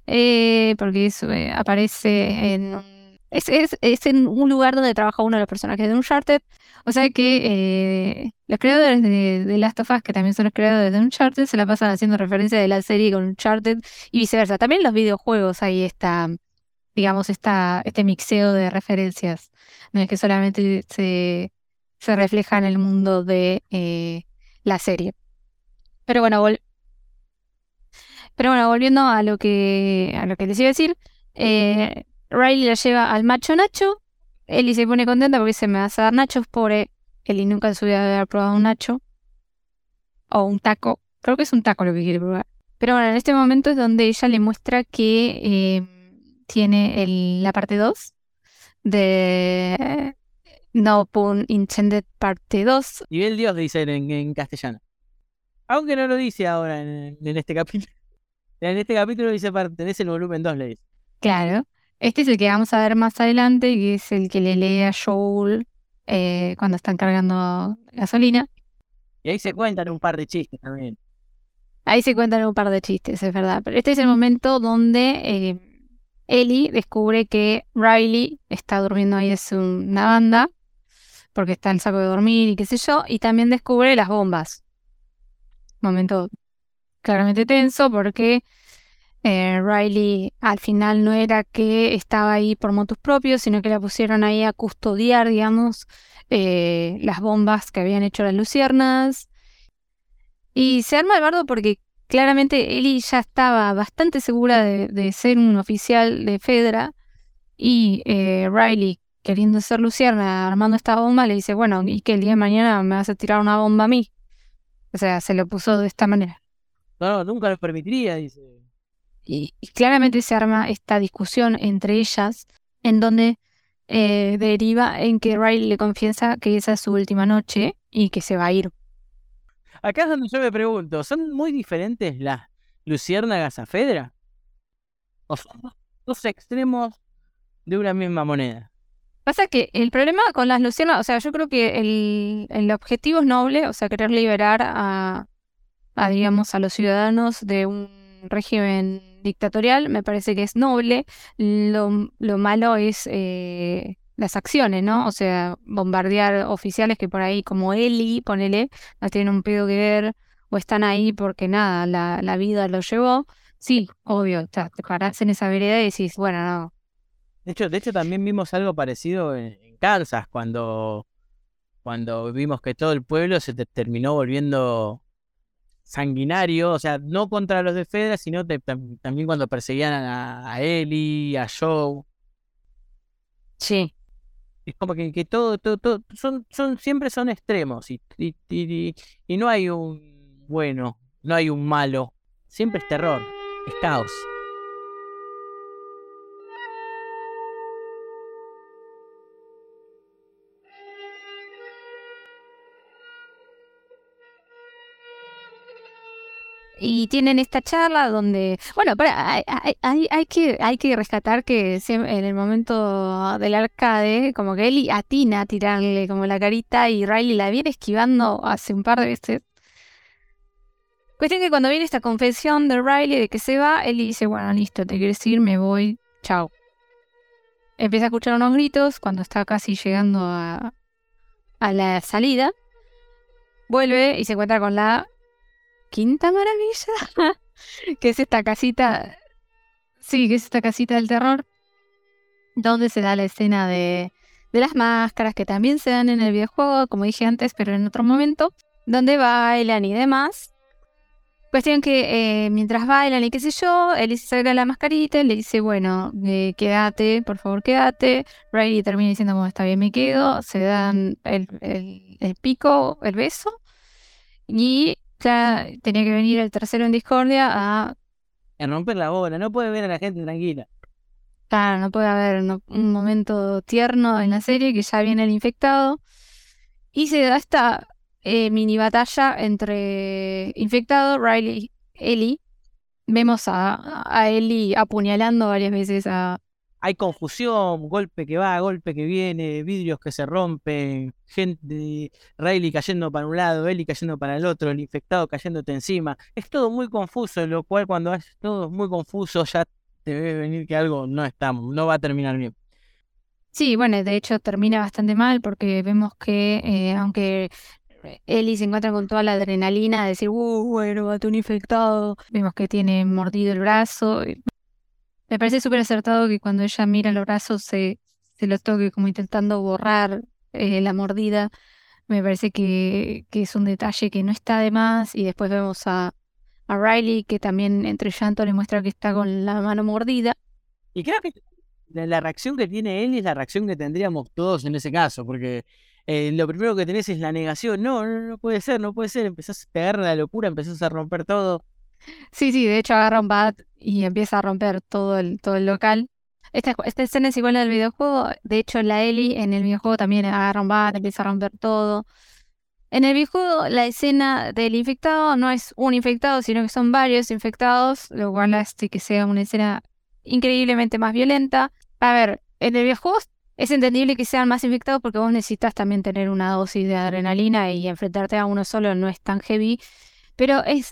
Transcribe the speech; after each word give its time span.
eh, 0.08 0.76
porque 0.78 1.08
eso, 1.08 1.32
eh, 1.32 1.52
aparece 1.56 2.54
en 2.54 2.92
es, 3.32 3.48
es, 3.82 4.06
en 4.06 4.28
un 4.28 4.50
lugar 4.50 4.76
donde 4.76 4.94
trabaja 4.94 5.24
uno 5.24 5.38
de 5.38 5.42
los 5.42 5.48
personajes 5.48 5.88
de 5.88 5.96
Uncharted. 5.96 6.42
O 6.86 6.92
sea 6.92 7.10
que 7.10 7.42
eh, 7.46 8.32
los 8.48 8.60
creadores 8.60 9.02
de, 9.02 9.46
de, 9.46 9.58
Last 9.58 9.80
of 9.80 9.90
Us, 9.90 10.02
que 10.02 10.12
también 10.12 10.34
son 10.34 10.46
los 10.46 10.54
creadores 10.54 10.92
de 10.92 11.00
Uncharted, 11.00 11.46
se 11.46 11.56
la 11.56 11.66
pasan 11.66 11.92
haciendo 11.92 12.18
referencia 12.18 12.60
de 12.60 12.68
la 12.68 12.82
serie 12.82 13.12
con 13.12 13.24
Uncharted 13.24 13.78
y 14.12 14.20
viceversa. 14.20 14.58
También 14.58 14.84
los 14.84 14.94
videojuegos 14.94 15.64
ahí 15.64 15.84
está 15.84 16.30
digamos, 16.96 17.30
esta, 17.30 17.82
este 17.86 18.04
mixeo 18.04 18.54
de 18.54 18.70
referencias. 18.70 19.52
No 19.94 20.02
es 20.02 20.08
que 20.08 20.18
solamente 20.18 20.84
se, 20.90 21.52
se 22.00 22.16
refleja 22.16 22.58
en 22.58 22.66
el 22.66 22.78
mundo 22.78 23.24
de 23.24 23.64
eh, 23.70 24.24
la 24.64 24.80
serie. 24.80 25.14
Pero 26.06 26.22
bueno, 26.22 26.44
pero 28.36 28.50
bueno, 28.50 28.68
volviendo 28.68 29.02
a 29.02 29.24
lo 29.24 29.38
que 29.38 30.18
a 30.20 30.26
lo 30.26 30.36
que 30.36 30.48
les 30.48 30.60
iba 30.60 30.68
a 30.68 30.72
decir, 30.72 30.98
eh, 31.36 32.06
Riley 32.30 32.66
la 32.66 32.74
lleva 32.76 33.12
al 33.12 33.24
macho 33.24 33.56
Nacho. 33.56 34.02
Ellie 34.48 34.76
se 34.76 34.86
pone 34.86 35.06
contenta 35.06 35.38
porque 35.38 35.54
se 35.54 35.68
me 35.68 35.80
va 35.80 35.86
a 35.86 35.90
dar 35.96 36.14
nachos. 36.14 36.46
Pobre 36.48 36.92
Ellie 37.24 37.46
nunca 37.46 37.70
en 37.70 37.76
su 37.76 37.86
vida 37.86 38.16
haber 38.16 38.28
probado 38.28 38.56
un 38.56 38.64
nacho. 38.64 39.02
O 40.30 40.44
un 40.44 40.60
taco. 40.60 41.00
Creo 41.22 41.38
que 41.38 41.44
es 41.44 41.54
un 41.54 41.64
taco 41.64 41.86
lo 41.86 41.94
que 41.94 42.02
quiere 42.02 42.20
probar. 42.20 42.46
Pero 42.78 42.94
bueno, 42.94 43.10
en 43.10 43.16
este 43.16 43.34
momento 43.34 43.70
es 43.70 43.78
donde 43.78 44.06
ella 44.06 44.28
le 44.28 44.40
muestra 44.40 44.84
que 44.84 45.40
eh, 45.44 46.44
tiene 46.48 47.04
el, 47.04 47.44
la 47.44 47.54
parte 47.54 47.78
2 47.78 48.14
de 48.84 50.16
No 50.74 51.06
Pun 51.06 51.46
Intended 51.48 52.04
parte 52.18 52.64
2. 52.64 53.06
Nivel 53.10 53.38
Dios 53.38 53.56
dice 53.56 53.82
en, 53.82 54.10
en 54.12 54.34
castellano. 54.34 54.80
Aunque 55.68 55.96
no 55.96 56.08
lo 56.08 56.16
dice 56.16 56.48
ahora 56.48 56.82
en, 56.82 57.18
este 57.22 57.56
capítulo. 57.56 57.92
En 58.60 58.78
este 58.78 58.94
capítulo 58.94 59.32
dice 59.32 59.52
pertenece 59.52 60.04
el 60.04 60.10
volumen 60.10 60.44
2, 60.44 60.56
le 60.56 60.68
dice. 60.68 60.84
Claro. 61.20 61.64
Este 62.00 62.22
es 62.22 62.28
el 62.28 62.38
que 62.38 62.48
vamos 62.48 62.74
a 62.74 62.80
ver 62.80 62.96
más 62.96 63.20
adelante, 63.20 63.74
que 63.74 63.96
es 63.96 64.12
el 64.12 64.30
que 64.30 64.40
le 64.40 64.56
lee 64.56 64.84
a 64.84 64.92
Joel 64.94 65.66
eh, 66.06 66.56
cuando 66.60 66.76
están 66.76 66.96
cargando 66.96 67.78
gasolina. 67.94 68.48
Y 69.24 69.32
ahí 69.32 69.40
se 69.40 69.54
cuentan 69.54 69.90
un 69.90 70.00
par 70.00 70.16
de 70.16 70.28
chistes 70.28 70.60
también. 70.60 70.98
Ahí 71.86 72.02
se 72.02 72.14
cuentan 72.14 72.46
un 72.46 72.54
par 72.54 72.70
de 72.70 72.82
chistes, 72.82 73.24
es 73.24 73.34
verdad. 73.34 73.62
Pero 73.64 73.78
este 73.78 73.92
es 73.92 73.98
el 73.98 74.08
momento 74.08 74.60
donde 74.60 75.22
eh, 75.24 75.60
Ellie 76.28 76.72
descubre 76.72 77.26
que 77.26 77.66
Riley 77.74 78.40
está 78.50 78.80
durmiendo 78.80 79.18
ahí 79.18 79.32
es 79.32 79.52
una 79.52 80.06
banda, 80.06 80.50
porque 81.34 81.54
está 81.54 81.72
el 81.72 81.80
saco 81.80 81.98
de 82.00 82.06
dormir 82.06 82.50
y 82.50 82.56
qué 82.56 82.66
sé 82.66 82.78
yo, 82.78 83.04
y 83.08 83.20
también 83.20 83.50
descubre 83.50 83.96
las 83.96 84.08
bombas. 84.08 84.64
Momento 85.82 86.30
claramente 87.02 87.46
tenso 87.46 87.90
porque 87.90 88.44
eh, 89.24 89.62
Riley 89.62 90.34
al 90.40 90.60
final 90.60 91.04
no 91.04 91.14
era 91.14 91.44
que 91.44 91.94
estaba 91.94 92.34
ahí 92.34 92.56
por 92.56 92.72
motos 92.72 92.98
propios, 92.98 93.42
sino 93.42 93.62
que 93.62 93.70
la 93.70 93.80
pusieron 93.80 94.24
ahí 94.24 94.44
a 94.44 94.54
custodiar, 94.54 95.30
digamos, 95.30 95.88
eh, 96.30 96.98
las 97.02 97.20
bombas 97.20 97.72
que 97.72 97.82
habían 97.82 98.04
hecho 98.04 98.24
las 98.24 98.34
luciernas. 98.34 99.30
Y 100.54 100.84
se 100.84 100.98
arma 100.98 101.16
el 101.16 101.22
bardo 101.22 101.46
porque 101.46 101.80
claramente 102.08 102.78
Ellie 102.78 103.00
ya 103.00 103.20
estaba 103.20 103.74
bastante 103.74 104.22
segura 104.22 104.64
de, 104.64 105.12
ser 105.14 105.38
un 105.38 105.56
oficial 105.58 106.26
de 106.26 106.40
Fedra 106.40 106.92
y 107.58 108.02
eh, 108.06 108.50
Riley, 108.52 109.00
queriendo 109.24 109.62
ser 109.62 109.80
lucierna, 109.80 110.48
armando 110.48 110.76
esta 110.76 110.96
bomba, 110.96 111.28
le 111.28 111.36
dice, 111.36 111.54
bueno, 111.54 111.84
y 111.86 112.02
que 112.02 112.14
el 112.14 112.22
día 112.22 112.32
de 112.32 112.36
mañana 112.36 112.82
me 112.84 112.96
vas 112.96 113.10
a 113.10 113.16
tirar 113.16 113.40
una 113.40 113.58
bomba 113.58 113.86
a 113.86 113.88
mí. 113.88 114.12
O 114.94 114.98
sea, 114.98 115.22
se 115.22 115.34
lo 115.34 115.48
puso 115.48 115.78
de 115.78 115.88
esta 115.88 116.08
manera. 116.08 116.42
No, 117.00 117.24
nunca 117.24 117.50
lo 117.50 117.58
permitiría, 117.58 118.16
dice. 118.16 118.42
Y, 119.24 119.54
claramente 119.74 120.22
se 120.22 120.36
arma 120.36 120.70
esta 120.70 121.00
discusión 121.00 121.58
entre 121.60 121.96
ellas, 121.96 122.48
en 122.84 123.00
donde 123.00 123.40
eh, 123.88 124.38
deriva 124.40 125.02
en 125.02 125.20
que 125.20 125.38
Riley 125.38 125.68
le 125.68 125.78
confiesa 125.78 126.38
que 126.38 126.58
esa 126.58 126.74
es 126.74 126.82
su 126.82 126.94
última 126.94 127.26
noche 127.26 127.76
y 127.90 128.10
que 128.10 128.22
se 128.22 128.38
va 128.38 128.46
a 128.46 128.52
ir 128.52 128.72
Acá 129.82 130.04
es 130.04 130.10
donde 130.10 130.28
yo 130.32 130.40
me 130.40 130.52
pregunto, 130.52 131.04
¿son 131.04 131.32
muy 131.32 131.52
diferentes 131.52 132.20
las 132.20 132.42
luciérnagas 132.86 133.58
a 133.58 133.66
Fedra? 133.66 134.14
¿O 135.26 135.36
son 135.36 135.60
dos 136.06 136.24
extremos 136.26 136.94
de 137.66 137.80
una 137.80 137.94
misma 137.94 138.24
moneda? 138.24 138.71
Pasa 139.24 139.48
que 139.48 139.70
el 139.74 139.92
problema 139.92 140.22
con 140.34 140.48
las 140.48 140.62
luciérnagas, 140.62 141.02
o 141.02 141.04
sea, 141.04 141.20
yo 141.20 141.32
creo 141.32 141.48
que 141.48 141.80
el, 141.80 142.48
el 142.50 142.72
objetivo 142.72 143.20
es 143.20 143.26
noble, 143.26 143.68
o 143.68 143.74
sea, 143.74 143.88
querer 143.88 144.10
liberar 144.10 144.62
a, 144.64 145.28
a, 145.96 146.10
digamos, 146.10 146.56
a 146.56 146.60
los 146.60 146.74
ciudadanos 146.74 147.40
de 147.42 147.68
un 147.68 147.90
régimen 148.24 149.02
dictatorial, 149.24 149.90
me 149.90 150.02
parece 150.04 150.36
que 150.36 150.44
es 150.44 150.56
noble. 150.56 151.06
Lo, 151.38 152.10
lo 152.18 152.38
malo 152.40 152.76
es 152.76 153.08
eh, 153.12 153.98
las 154.16 154.36
acciones, 154.36 154.84
¿no? 154.84 155.08
O 155.08 155.12
sea, 155.12 155.56
bombardear 155.66 156.46
oficiales 156.48 156.98
que 156.98 157.08
por 157.08 157.22
ahí, 157.22 157.44
como 157.44 157.74
Eli, 157.74 158.22
ponele, 158.22 158.70
no 159.02 159.10
tienen 159.10 159.34
un 159.36 159.44
pedo 159.44 159.68
que 159.68 159.78
ver, 159.78 160.14
o 160.50 160.58
están 160.58 160.84
ahí 160.84 161.14
porque 161.14 161.48
nada, 161.48 161.86
la, 161.86 162.20
la 162.24 162.38
vida 162.38 162.68
lo 162.68 162.80
llevó. 162.82 163.26
Sí, 163.60 163.88
obvio, 164.04 164.48
te 164.48 164.70
parás 164.88 165.22
en 165.22 165.30
esa 165.30 165.48
vereda 165.48 165.80
y 165.80 165.86
decís, 165.86 166.16
bueno, 166.18 166.44
no. 166.44 166.74
De 167.46 167.52
hecho, 167.52 167.70
de 167.70 167.78
hecho 167.78 167.92
también 167.92 168.24
vimos 168.24 168.54
algo 168.54 168.74
parecido 168.74 169.36
en, 169.36 169.60
Kansas, 169.80 170.28
cuando, 170.28 171.08
cuando 171.82 172.32
vimos 172.32 172.62
que 172.62 172.76
todo 172.76 172.92
el 172.92 173.04
pueblo 173.04 173.40
se 173.40 173.54
terminó 173.54 174.14
volviendo 174.14 175.02
sanguinario, 175.82 176.72
o 176.72 176.80
sea, 176.80 177.00
no 177.00 177.28
contra 177.30 177.64
los 177.64 177.74
de 177.74 177.86
Fedra, 177.86 178.18
sino 178.18 178.46
también 178.46 179.26
cuando 179.26 179.48
perseguían 179.48 179.92
a, 179.92 180.54
a 180.54 180.62
Eli, 180.62 181.36
a 181.36 181.48
Joe. 181.48 182.04
Sí. 183.58 183.96
Es 184.68 184.76
como 184.76 184.94
que, 184.94 185.12
que 185.12 185.26
todo, 185.26 185.58
todo, 185.58 185.78
todo, 185.78 186.04
son, 186.14 186.46
son, 186.52 186.78
siempre 186.78 187.10
son 187.10 187.30
extremos 187.30 187.90
y, 187.90 188.00
y, 188.18 188.36
y, 188.50 188.96
y 189.26 189.38
no 189.38 189.50
hay 189.50 189.70
un 189.70 190.46
bueno, 190.48 191.00
no 191.24 191.34
hay 191.34 191.50
un 191.50 191.66
malo, 191.66 192.14
siempre 192.48 192.80
es 192.80 192.88
terror, 192.88 193.22
es 193.68 193.74
caos. 193.82 194.12
Y 206.82 207.06
tienen 207.08 207.38
esta 207.38 207.62
charla 207.62 208.10
donde, 208.10 208.60
bueno, 208.76 208.94
hay, 208.98 209.44
hay, 210.10 210.26
que, 210.26 210.58
hay 210.60 210.78
que 210.78 210.96
rescatar 210.96 211.44
que 211.44 211.80
en 211.88 212.26
el 212.26 212.34
momento 212.34 213.38
del 213.38 213.54
arcade, 213.54 214.34
como 214.34 214.56
que 214.56 214.68
Ellie 214.68 214.92
atina 214.92 215.42
a 215.42 215.46
tirarle 215.46 216.08
como 216.08 216.26
la 216.26 216.40
carita 216.40 216.90
y 216.90 217.06
Riley 217.06 217.36
la 217.36 217.52
viene 217.52 217.70
esquivando 217.70 218.44
hace 218.44 218.74
un 218.74 218.82
par 218.82 219.00
de 219.00 219.06
veces. 219.06 219.42
Cuestión 221.18 221.40
que 221.40 221.52
cuando 221.52 221.70
viene 221.70 221.86
esta 221.86 222.02
confesión 222.02 222.68
de 222.68 222.82
Riley 222.82 223.20
de 223.20 223.30
que 223.30 223.38
se 223.38 223.60
va, 223.60 223.86
Ellie 223.86 224.08
dice, 224.08 224.26
bueno, 224.26 224.52
listo, 224.54 224.84
te 224.84 224.98
quieres 224.98 225.26
ir, 225.28 225.40
me 225.40 225.60
voy, 225.60 226.00
chao. 226.24 226.50
Empieza 227.78 228.06
a 228.06 228.08
escuchar 228.08 228.34
unos 228.34 228.54
gritos 228.54 229.00
cuando 229.00 229.22
está 229.22 229.46
casi 229.46 229.76
llegando 229.76 230.20
a, 230.20 230.74
a 231.60 231.74
la 231.74 232.02
salida. 232.02 232.52
Vuelve 233.70 234.20
y 234.20 234.26
se 234.26 234.34
encuentra 234.34 234.60
con 234.60 234.74
la 234.74 235.08
quinta 235.92 236.32
maravilla, 236.32 237.36
que 238.00 238.10
es 238.10 238.20
esta 238.20 238.42
casita, 238.42 239.18
sí, 240.00 240.28
que 240.28 240.36
es 240.36 240.46
esta 240.46 240.62
casita 240.62 240.96
del 240.96 241.08
terror, 241.08 241.46
donde 242.56 242.90
se 242.90 243.02
da 243.02 243.16
la 243.16 243.26
escena 243.26 243.68
de, 243.68 244.12
las 244.52 244.74
máscaras 244.76 245.36
que 245.36 245.46
también 245.46 245.78
se 245.78 245.92
dan 245.92 246.10
en 246.10 246.22
el 246.22 246.34
videojuego, 246.34 246.88
como 246.88 247.04
dije 247.04 247.26
antes, 247.26 247.54
pero 247.54 247.74
en 247.74 247.86
otro 247.86 248.04
momento, 248.04 248.54
donde 248.88 249.18
bailan 249.18 249.86
y 249.86 249.94
demás. 249.94 250.54
Cuestión 251.52 251.82
que 251.82 252.46
eh, 252.46 252.50
mientras 252.50 252.88
bailan 252.88 253.26
y 253.26 253.30
qué 253.30 253.42
sé 253.42 253.52
yo, 253.52 253.94
él 253.94 254.18
saca 254.18 254.54
la 254.54 254.64
mascarita 254.64 255.20
y 255.20 255.26
le 255.26 255.36
dice, 255.36 255.60
bueno, 255.60 256.14
eh, 256.26 256.54
quédate, 256.58 257.22
por 257.24 257.38
favor 257.38 257.62
quédate. 257.62 258.26
Riley 258.54 258.84
termina 258.84 259.10
diciendo, 259.10 259.34
bueno, 259.34 259.48
está 259.48 259.66
bien, 259.66 259.80
me 259.80 259.92
quedo. 259.92 260.42
Se 260.44 260.60
dan 260.60 261.18
el 261.26 262.36
pico, 262.42 263.00
el 263.02 263.16
beso. 263.16 263.52
Y 264.48 264.98
ya 265.24 265.68
tenía 265.82 266.04
que 266.04 266.12
venir 266.12 266.40
el 266.40 266.52
tercero 266.52 266.86
en 266.86 266.92
discordia 266.92 267.50
a... 267.52 267.96
A 268.60 268.68
romper 268.68 268.98
la 268.98 269.10
bola, 269.10 269.40
no 269.40 269.52
puede 269.52 269.70
ver 269.72 269.84
a 269.86 269.88
la 269.88 270.00
gente 270.00 270.22
tranquila. 270.22 270.68
Claro, 271.48 271.80
no 271.80 271.92
puede 271.92 272.08
haber 272.08 272.44
un 272.68 272.92
momento 272.92 273.62
tierno 273.62 274.22
en 274.22 274.30
la 274.30 274.42
serie 274.42 274.74
que 274.74 274.84
ya 274.84 275.02
viene 275.02 275.24
el 275.24 275.32
infectado. 275.32 276.00
Y 276.92 277.08
se 277.08 277.22
da 277.24 277.38
esta 277.38 277.88
eh, 278.22 278.52
mini 278.52 278.78
batalla 278.78 279.36
entre 279.38 280.54
infectado, 280.56 281.18
Riley, 281.18 281.72
Ellie. 281.96 282.40
Vemos 283.08 283.48
a, 283.48 284.04
a 284.06 284.30
Ellie 284.30 284.76
apuñalando 284.78 285.48
varias 285.48 285.72
veces 285.72 286.08
a, 286.08 286.40
hay 286.82 286.96
confusión, 286.96 287.88
golpe 287.88 288.26
que 288.26 288.38
va, 288.38 288.60
golpe 288.60 288.96
que 288.96 289.06
viene, 289.06 289.64
vidrios 289.64 290.00
que 290.00 290.12
se 290.12 290.26
rompen, 290.26 291.14
gente, 291.28 292.12
Riley 292.38 292.72
cayendo 292.72 293.12
para 293.12 293.28
un 293.28 293.38
lado, 293.38 293.68
Ellie 293.68 293.86
cayendo 293.86 294.18
para 294.18 294.36
el 294.36 294.46
otro, 294.46 294.72
el 294.72 294.80
infectado 294.80 295.28
cayéndote 295.28 295.74
encima. 295.74 296.18
Es 296.34 296.50
todo 296.50 296.72
muy 296.72 296.90
confuso, 296.90 297.46
lo 297.46 297.64
cual 297.64 297.86
cuando 297.86 298.14
es 298.14 298.26
todo 298.40 298.70
muy 298.70 298.90
confuso 298.90 299.46
ya 299.46 299.64
te 300.04 300.14
debe 300.14 300.34
venir 300.40 300.68
que 300.68 300.76
algo 300.76 301.06
no 301.06 301.24
está, 301.24 301.54
no 301.54 301.86
va 301.86 301.94
a 301.94 302.00
terminar 302.00 302.36
bien. 302.38 302.56
Sí, 303.52 303.76
bueno, 303.76 304.04
de 304.04 304.16
hecho 304.16 304.40
termina 304.40 304.80
bastante 304.80 305.14
mal 305.14 305.42
porque 305.42 305.84
vemos 305.84 306.14
que 306.18 306.62
eh, 306.64 306.96
aunque 306.96 307.50
Ellie 308.26 308.58
se 308.58 308.64
encuentra 308.64 308.92
con 308.92 309.08
toda 309.08 309.24
la 309.24 309.34
adrenalina 309.34 310.04
de 310.04 310.10
decir, 310.10 310.30
uh, 310.30 310.64
bueno, 310.64 311.06
va 311.06 311.20
un 311.24 311.36
infectado, 311.36 312.16
vemos 312.32 312.54
que 312.54 312.68
tiene 312.68 313.06
mordido 313.06 313.54
el 313.54 313.60
brazo, 313.60 314.24
me 315.32 315.40
parece 315.40 315.62
súper 315.62 315.80
acertado 315.80 316.28
que 316.28 316.42
cuando 316.42 316.64
ella 316.64 316.86
mira 316.86 317.14
los 317.14 317.24
brazos 317.24 317.64
se, 317.64 318.00
se 318.34 318.48
los 318.48 318.62
toque 318.62 318.92
como 318.92 319.08
intentando 319.08 319.62
borrar 319.62 320.24
eh, 320.52 320.82
la 320.82 320.92
mordida. 320.92 321.50
Me 322.08 322.22
parece 322.22 322.52
que, 322.52 323.26
que, 323.30 323.44
es 323.44 323.56
un 323.56 323.64
detalle 323.64 324.10
que 324.10 324.24
no 324.24 324.34
está 324.34 324.60
de 324.60 324.72
más. 324.72 325.16
Y 325.16 325.24
después 325.24 325.50
vemos 325.50 325.84
a, 325.86 326.12
a 326.68 326.78
Riley 326.78 327.24
que 327.24 327.40
también 327.40 327.86
entre 327.86 328.12
llanto 328.12 328.44
le 328.44 328.52
muestra 328.52 328.82
que 328.82 328.90
está 328.90 329.14
con 329.14 329.46
la 329.46 329.62
mano 329.62 329.86
mordida. 329.86 330.34
Y 330.94 331.02
creo 331.02 331.22
que 331.22 331.32
la, 331.88 332.20
reacción 332.20 332.58
que 332.58 332.68
tiene 332.68 333.06
él 333.06 333.14
es 333.14 333.24
la 333.24 333.34
reacción 333.34 333.66
que 333.68 333.78
tendríamos 333.78 334.30
todos 334.34 334.66
en 334.66 334.76
ese 334.76 334.92
caso, 334.92 335.26
porque 335.26 335.64
eh, 336.08 336.34
lo 336.34 336.46
primero 336.46 336.76
que 336.76 336.86
tenés 336.86 337.08
es 337.08 337.20
la 337.20 337.32
negación. 337.32 337.82
No, 337.82 338.06
no, 338.06 338.20
no 338.20 338.38
puede 338.38 338.60
ser, 338.60 338.82
no 338.82 338.94
puede 338.94 339.08
ser. 339.08 339.28
Empezás 339.28 339.64
a 339.64 339.72
pegar 339.72 339.98
la 339.98 340.14
locura, 340.14 340.50
empezás 340.50 340.82
a 340.82 340.90
romper 340.90 341.24
todo. 341.24 341.64
Sí, 342.32 342.52
sí, 342.52 342.66
de 342.66 342.78
hecho 342.80 342.94
agarra 342.94 343.20
un 343.20 343.28
bat 343.28 343.60
y 343.78 344.04
empieza 344.04 344.40
a 344.40 344.42
romper 344.42 344.82
todo 344.82 345.20
el, 345.20 345.40
todo 345.42 345.56
el 345.56 345.66
local. 345.66 346.10
Esta, 346.54 346.76
esta 346.86 347.04
escena 347.04 347.30
es 347.30 347.38
igual 347.38 347.56
al 347.56 347.70
videojuego. 347.70 348.30
De 348.44 348.60
hecho, 348.60 348.82
la 348.84 349.04
Ellie 349.04 349.42
en 349.42 349.54
el 349.54 349.64
videojuego 349.64 349.98
también 349.98 350.26
agarra 350.26 350.62
un 350.62 350.68
bat, 350.68 350.96
empieza 350.96 351.24
a 351.24 351.26
romper 351.26 351.52
todo. 351.58 352.06
En 352.90 353.06
el 353.06 353.14
videojuego, 353.14 353.70
la 353.70 353.86
escena 353.86 354.52
del 354.52 354.76
infectado 354.76 355.38
no 355.38 355.50
es 355.50 355.74
un 355.78 355.94
infectado, 355.94 356.42
sino 356.42 356.62
que 356.62 356.70
son 356.70 356.92
varios 356.92 357.32
infectados, 357.32 358.08
lo 358.12 358.32
cual 358.32 358.54
hace 358.54 358.90
que 358.90 359.00
sea 359.00 359.26
una 359.26 359.42
escena 359.42 359.82
increíblemente 360.24 360.98
más 360.98 361.14
violenta. 361.14 361.72
A 362.02 362.14
ver, 362.14 362.42
en 362.60 362.76
el 362.76 362.84
videojuego 362.84 363.20
es 363.56 363.72
entendible 363.72 364.16
que 364.16 364.26
sean 364.26 364.50
más 364.50 364.64
infectados 364.66 365.02
porque 365.02 365.20
vos 365.20 365.32
necesitas 365.32 365.74
también 365.74 366.04
tener 366.04 366.30
una 366.30 366.52
dosis 366.52 366.86
de 366.88 366.96
adrenalina 366.96 367.72
y 367.72 367.88
enfrentarte 367.88 368.38
a 368.38 368.46
uno 368.46 368.66
solo 368.66 368.94
no 368.94 369.08
es 369.08 369.22
tan 369.22 369.40
heavy. 369.40 369.80
Pero 370.36 370.64
es, 370.66 370.92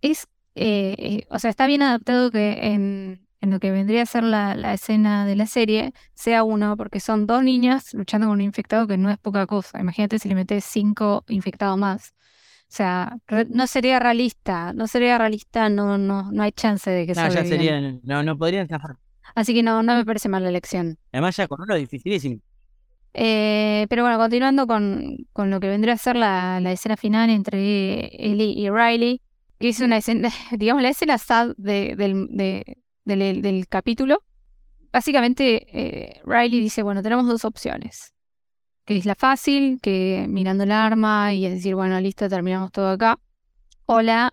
es 0.00 0.28
eh, 0.56 0.94
eh, 0.98 1.26
o 1.30 1.38
sea, 1.38 1.50
está 1.50 1.66
bien 1.66 1.82
adaptado 1.82 2.30
que 2.30 2.72
en, 2.72 3.26
en 3.42 3.50
lo 3.50 3.60
que 3.60 3.70
vendría 3.70 4.02
a 4.02 4.06
ser 4.06 4.22
la, 4.24 4.54
la, 4.54 4.72
escena 4.72 5.26
de 5.26 5.36
la 5.36 5.46
serie 5.46 5.92
sea 6.14 6.44
uno, 6.44 6.76
porque 6.78 6.98
son 6.98 7.26
dos 7.26 7.42
niñas 7.42 7.92
luchando 7.92 8.26
con 8.26 8.34
un 8.34 8.40
infectado 8.40 8.86
que 8.86 8.96
no 8.96 9.10
es 9.10 9.18
poca 9.18 9.46
cosa. 9.46 9.78
Imagínate 9.78 10.18
si 10.18 10.30
le 10.30 10.34
metes 10.34 10.64
cinco 10.64 11.24
infectados 11.28 11.76
más. 11.76 12.14
O 12.68 12.74
sea, 12.76 13.18
no 13.50 13.66
sería 13.66 14.00
realista, 14.00 14.72
no 14.72 14.86
sería 14.86 15.18
realista, 15.18 15.68
no, 15.68 15.98
no, 15.98 16.32
no 16.32 16.42
hay 16.42 16.52
chance 16.52 16.90
de 16.90 17.06
que 17.06 17.12
no, 17.12 17.28
ya 17.28 17.44
sería, 17.44 17.80
no, 18.02 18.22
no 18.22 18.36
podrían 18.36 18.66
zafar. 18.66 18.96
Así 19.34 19.52
que 19.52 19.62
no, 19.62 19.82
no 19.82 19.94
me 19.94 20.04
parece 20.04 20.28
mala 20.30 20.48
elección. 20.48 20.98
Además 21.12 21.36
ya 21.36 21.46
con 21.46 21.60
uno 21.60 21.74
es 21.74 21.80
dificilísimo. 21.80 22.40
Eh, 23.12 23.86
pero 23.88 24.02
bueno, 24.02 24.18
continuando 24.18 24.66
con, 24.66 25.26
con, 25.32 25.50
lo 25.50 25.60
que 25.60 25.68
vendría 25.68 25.94
a 25.94 25.98
ser 25.98 26.16
la, 26.16 26.60
la 26.60 26.72
escena 26.72 26.96
final 26.96 27.30
entre 27.30 28.06
Ellie 28.12 28.52
y 28.58 28.68
Riley, 28.68 29.22
es 29.58 29.80
una 29.80 29.98
escena, 29.98 30.30
digamos, 30.52 30.82
la 30.82 30.90
escena 30.90 31.18
sad 31.18 31.54
de, 31.56 31.94
del, 31.96 32.28
de, 32.30 32.78
del, 33.04 33.42
del, 33.42 33.68
capítulo. 33.68 34.22
Básicamente, 34.92 35.66
eh, 35.72 36.20
Riley 36.24 36.60
dice, 36.60 36.82
bueno, 36.82 37.02
tenemos 37.02 37.26
dos 37.26 37.44
opciones. 37.44 38.14
Que 38.84 38.96
es 38.96 39.04
la 39.04 39.16
fácil, 39.16 39.80
que 39.82 40.26
mirando 40.28 40.64
el 40.64 40.70
arma 40.72 41.34
y 41.34 41.44
es 41.44 41.52
decir, 41.52 41.74
bueno, 41.74 42.00
listo, 42.00 42.28
terminamos 42.28 42.70
todo 42.70 42.90
acá. 42.90 43.18
O 43.86 44.00
la 44.00 44.32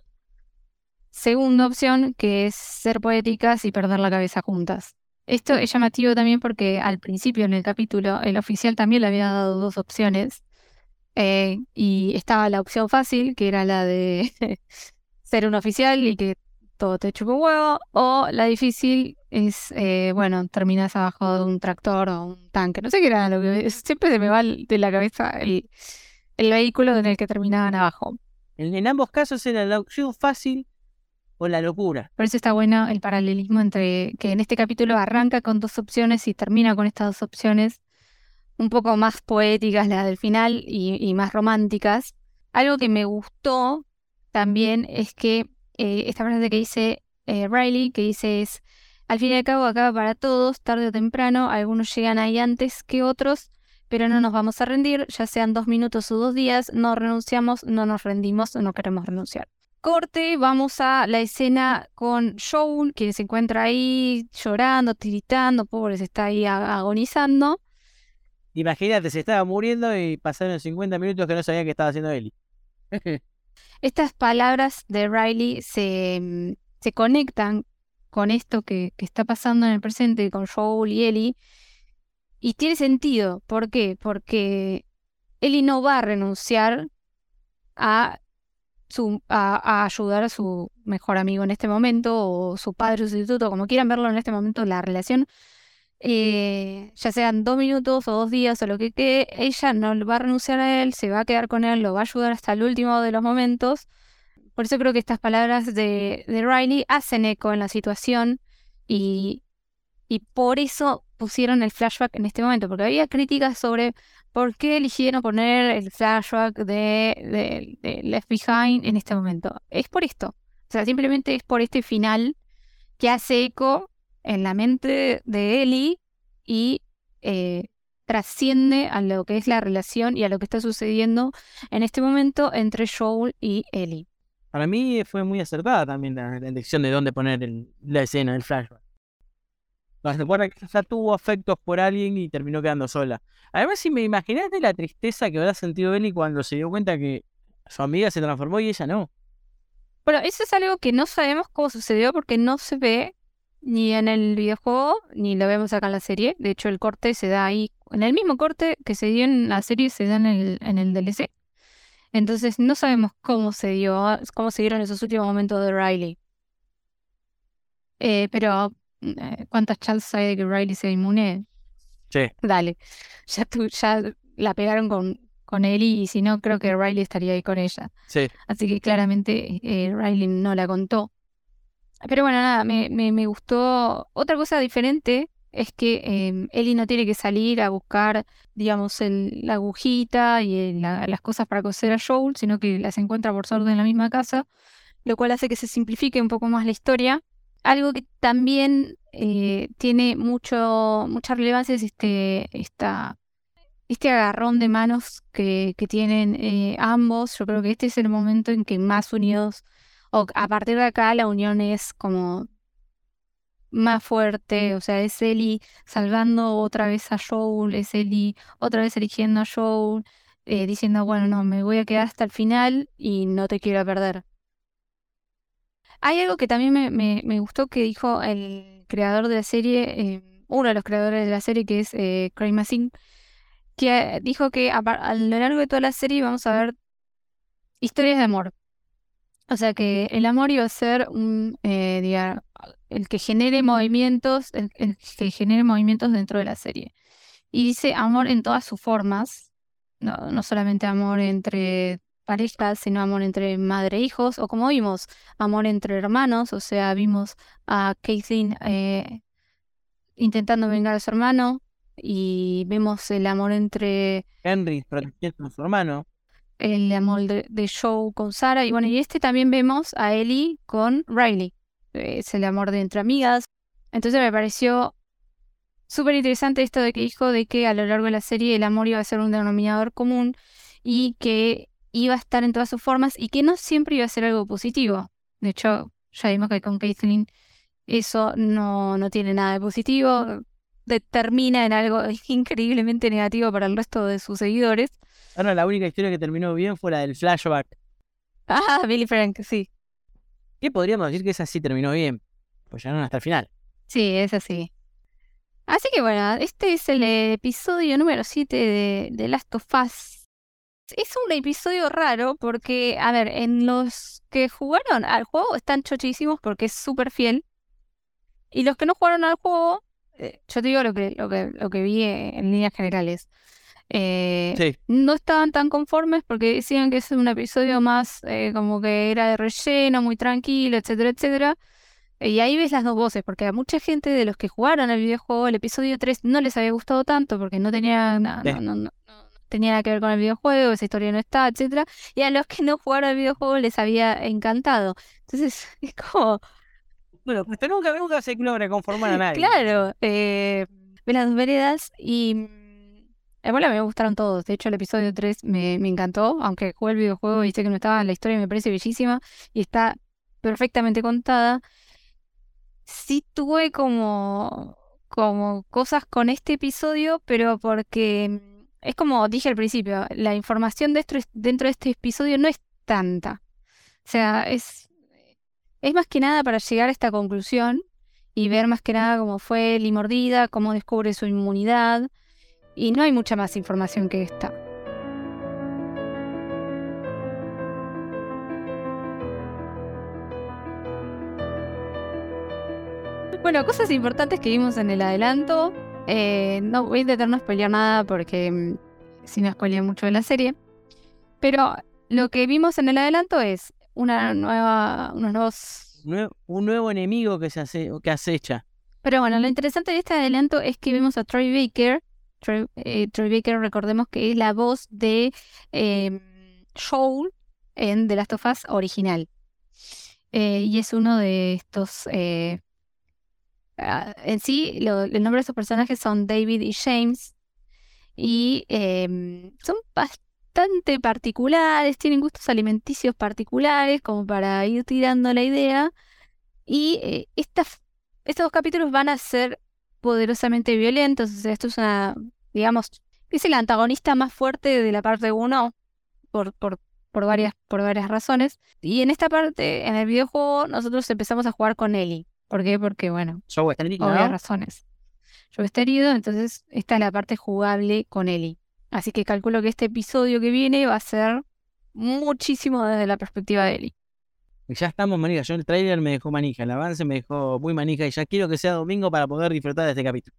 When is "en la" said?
107.54-107.70, 124.24-124.54, 155.88-156.00, 159.24-159.62, 193.72-193.84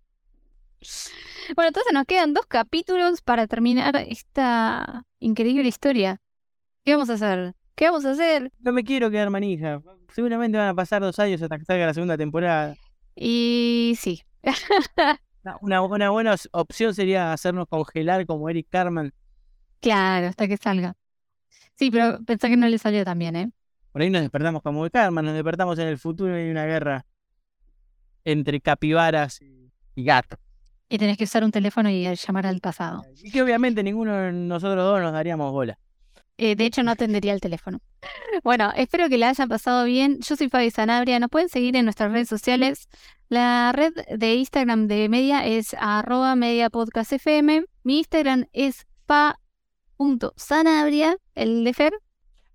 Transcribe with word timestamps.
Bueno, 1.57 1.69
entonces 1.69 1.93
nos 1.93 2.05
quedan 2.05 2.33
dos 2.33 2.47
capítulos 2.47 3.23
para 3.23 3.49
terminar 3.49 3.97
esta 4.09 5.03
increíble 5.19 5.67
historia. 5.67 6.21
¿Qué 6.85 6.93
vamos 6.93 7.11
a 7.11 7.15
hacer? 7.15 7.57
¿Qué 7.75 7.87
vamos 7.87 8.05
a 8.05 8.13
hacer? 8.13 8.53
No 8.61 8.73
me 8.73 8.85
quiero 8.85 9.11
quedar 9.11 9.31
manija. 9.31 9.83
Seguramente 10.15 10.59
van 10.59 10.69
a 10.69 10.75
pasar 10.75 11.03
dos 11.03 11.19
años 11.19 11.43
hasta 11.43 11.59
que 11.59 11.65
salga 11.65 11.87
la 11.87 11.95
segunda 11.95 12.17
temporada. 12.17 12.77
Y 13.17 13.99
sí. 13.99 14.23
Una, 15.61 15.83
una 15.83 16.11
buena 16.11 16.37
opción 16.53 16.95
sería 16.95 17.33
hacernos 17.33 17.67
congelar 17.69 18.27
como 18.27 18.49
Eric 18.49 18.67
Carman. 18.71 19.13
Claro, 19.81 20.29
hasta 20.29 20.49
que 20.49 20.57
salga. 20.57 20.95
Sí, 21.77 21.91
pero 21.91 22.19
pensá 22.25 22.49
que 22.49 22.57
no 22.57 22.69
le 22.69 22.79
salió 22.79 23.05
tan 23.05 23.19
bien, 23.19 23.37
¿eh? 23.37 23.51
Por 23.93 24.03
ahí 24.03 24.11
nos 24.11 24.23
despertamos 24.23 24.63
como 24.63 24.89
Carman, 24.91 25.25
nos 25.25 25.35
despertamos 25.35 25.79
en 25.79 25.89
el 25.89 25.99
futuro 25.99 26.37
y 26.37 26.43
hay 26.43 26.51
una 26.51 26.65
guerra 26.65 27.05
entre 28.25 28.61
capibaras 28.61 29.41
y, 29.43 29.71
y 29.95 30.05
gatos. 30.05 30.39
Y 30.89 30.99
tenés 30.99 31.17
que 31.17 31.25
usar 31.25 31.45
un 31.45 31.51
teléfono 31.51 31.91
y 31.91 32.05
llamar 32.15 32.47
al 32.47 32.61
pasado. 32.61 33.05
Y 33.17 33.31
que 33.31 33.43
obviamente 33.43 33.83
ninguno 33.83 34.15
de 34.17 34.33
nosotros 34.33 34.83
dos 34.85 35.01
nos 35.01 35.13
daríamos 35.13 35.53
bola. 35.53 35.79
Eh, 36.37 36.57
de 36.57 36.66
hecho, 36.66 36.82
no 36.82 36.91
atendería 36.91 37.32
el 37.32 37.41
teléfono. 37.41 37.80
Bueno, 38.43 38.72
espero 38.76 39.09
que 39.09 39.18
la 39.18 39.28
hayan 39.28 39.49
pasado 39.49 39.85
bien. 39.85 40.18
Yo 40.20 40.35
soy 40.37 40.49
Fabi 40.49 40.70
Sanabria. 40.70 41.18
Nos 41.20 41.30
pueden 41.30 41.49
seguir 41.49 41.76
en 41.76 41.85
nuestras 41.85 42.11
redes 42.12 42.28
sociales. 42.28 42.89
La 43.28 43.70
red 43.72 43.93
de 44.16 44.35
Instagram 44.35 44.89
de 44.89 45.09
Media 45.09 45.47
es 45.47 45.74
arroba 45.78 46.35
mediapodcastfm. 46.35 47.64
Mi 47.85 47.99
Instagram 47.99 48.47
es 48.53 48.85
fa.sanabria, 49.99 51.16
el 51.35 51.64
de 51.64 51.72
Fer. 51.74 51.93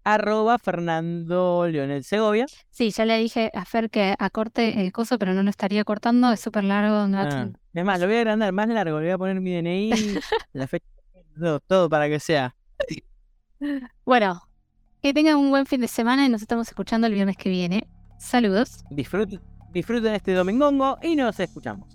Arroba 0.03 0.57
Fernando 0.57 1.67
Leonel 1.69 2.03
Segovia. 2.03 2.45
Sí, 2.71 2.89
ya 2.91 3.05
le 3.05 3.17
dije 3.17 3.51
a 3.53 3.65
Fer 3.65 3.89
que 3.89 4.15
acorte 4.17 4.82
el 4.82 4.91
coso, 4.91 5.19
pero 5.19 5.34
no 5.34 5.43
lo 5.43 5.49
estaría 5.49 5.84
cortando. 5.84 6.32
Es 6.32 6.39
súper 6.39 6.63
largo. 6.63 7.07
no- 7.07 7.19
Ah, 7.19 7.47
Es 7.73 7.86
más, 7.86 7.99
lo 7.99 8.07
voy 8.07 8.15
a 8.15 8.19
agrandar 8.19 8.51
más 8.51 8.67
largo, 8.69 8.99
le 8.99 9.05
voy 9.05 9.13
a 9.13 9.17
poner 9.17 9.39
mi 9.41 9.51
DNI, 9.55 9.89
la 10.53 10.67
fecha, 10.67 10.86
todo, 11.39 11.59
todo 11.61 11.89
para 11.89 12.07
que 12.09 12.19
sea. 12.19 12.55
Bueno, 14.05 14.41
que 15.01 15.14
tengan 15.14 15.38
un 15.38 15.49
buen 15.49 15.66
fin 15.66 15.82
de 15.82 15.88
semana 15.88 16.26
y 16.26 16.30
nos 16.30 16.41
estamos 16.41 16.68
escuchando 16.68 17.07
el 17.07 17.14
viernes 17.14 17.38
que 17.38 17.49
viene. 17.49 17.88
Saludos. 18.18 18.84
Disfruten, 18.89 20.14
este 20.14 20.34
domingongo 20.34 20.97
y 21.01 21.16
nos 21.16 21.39
escuchamos. 21.39 21.88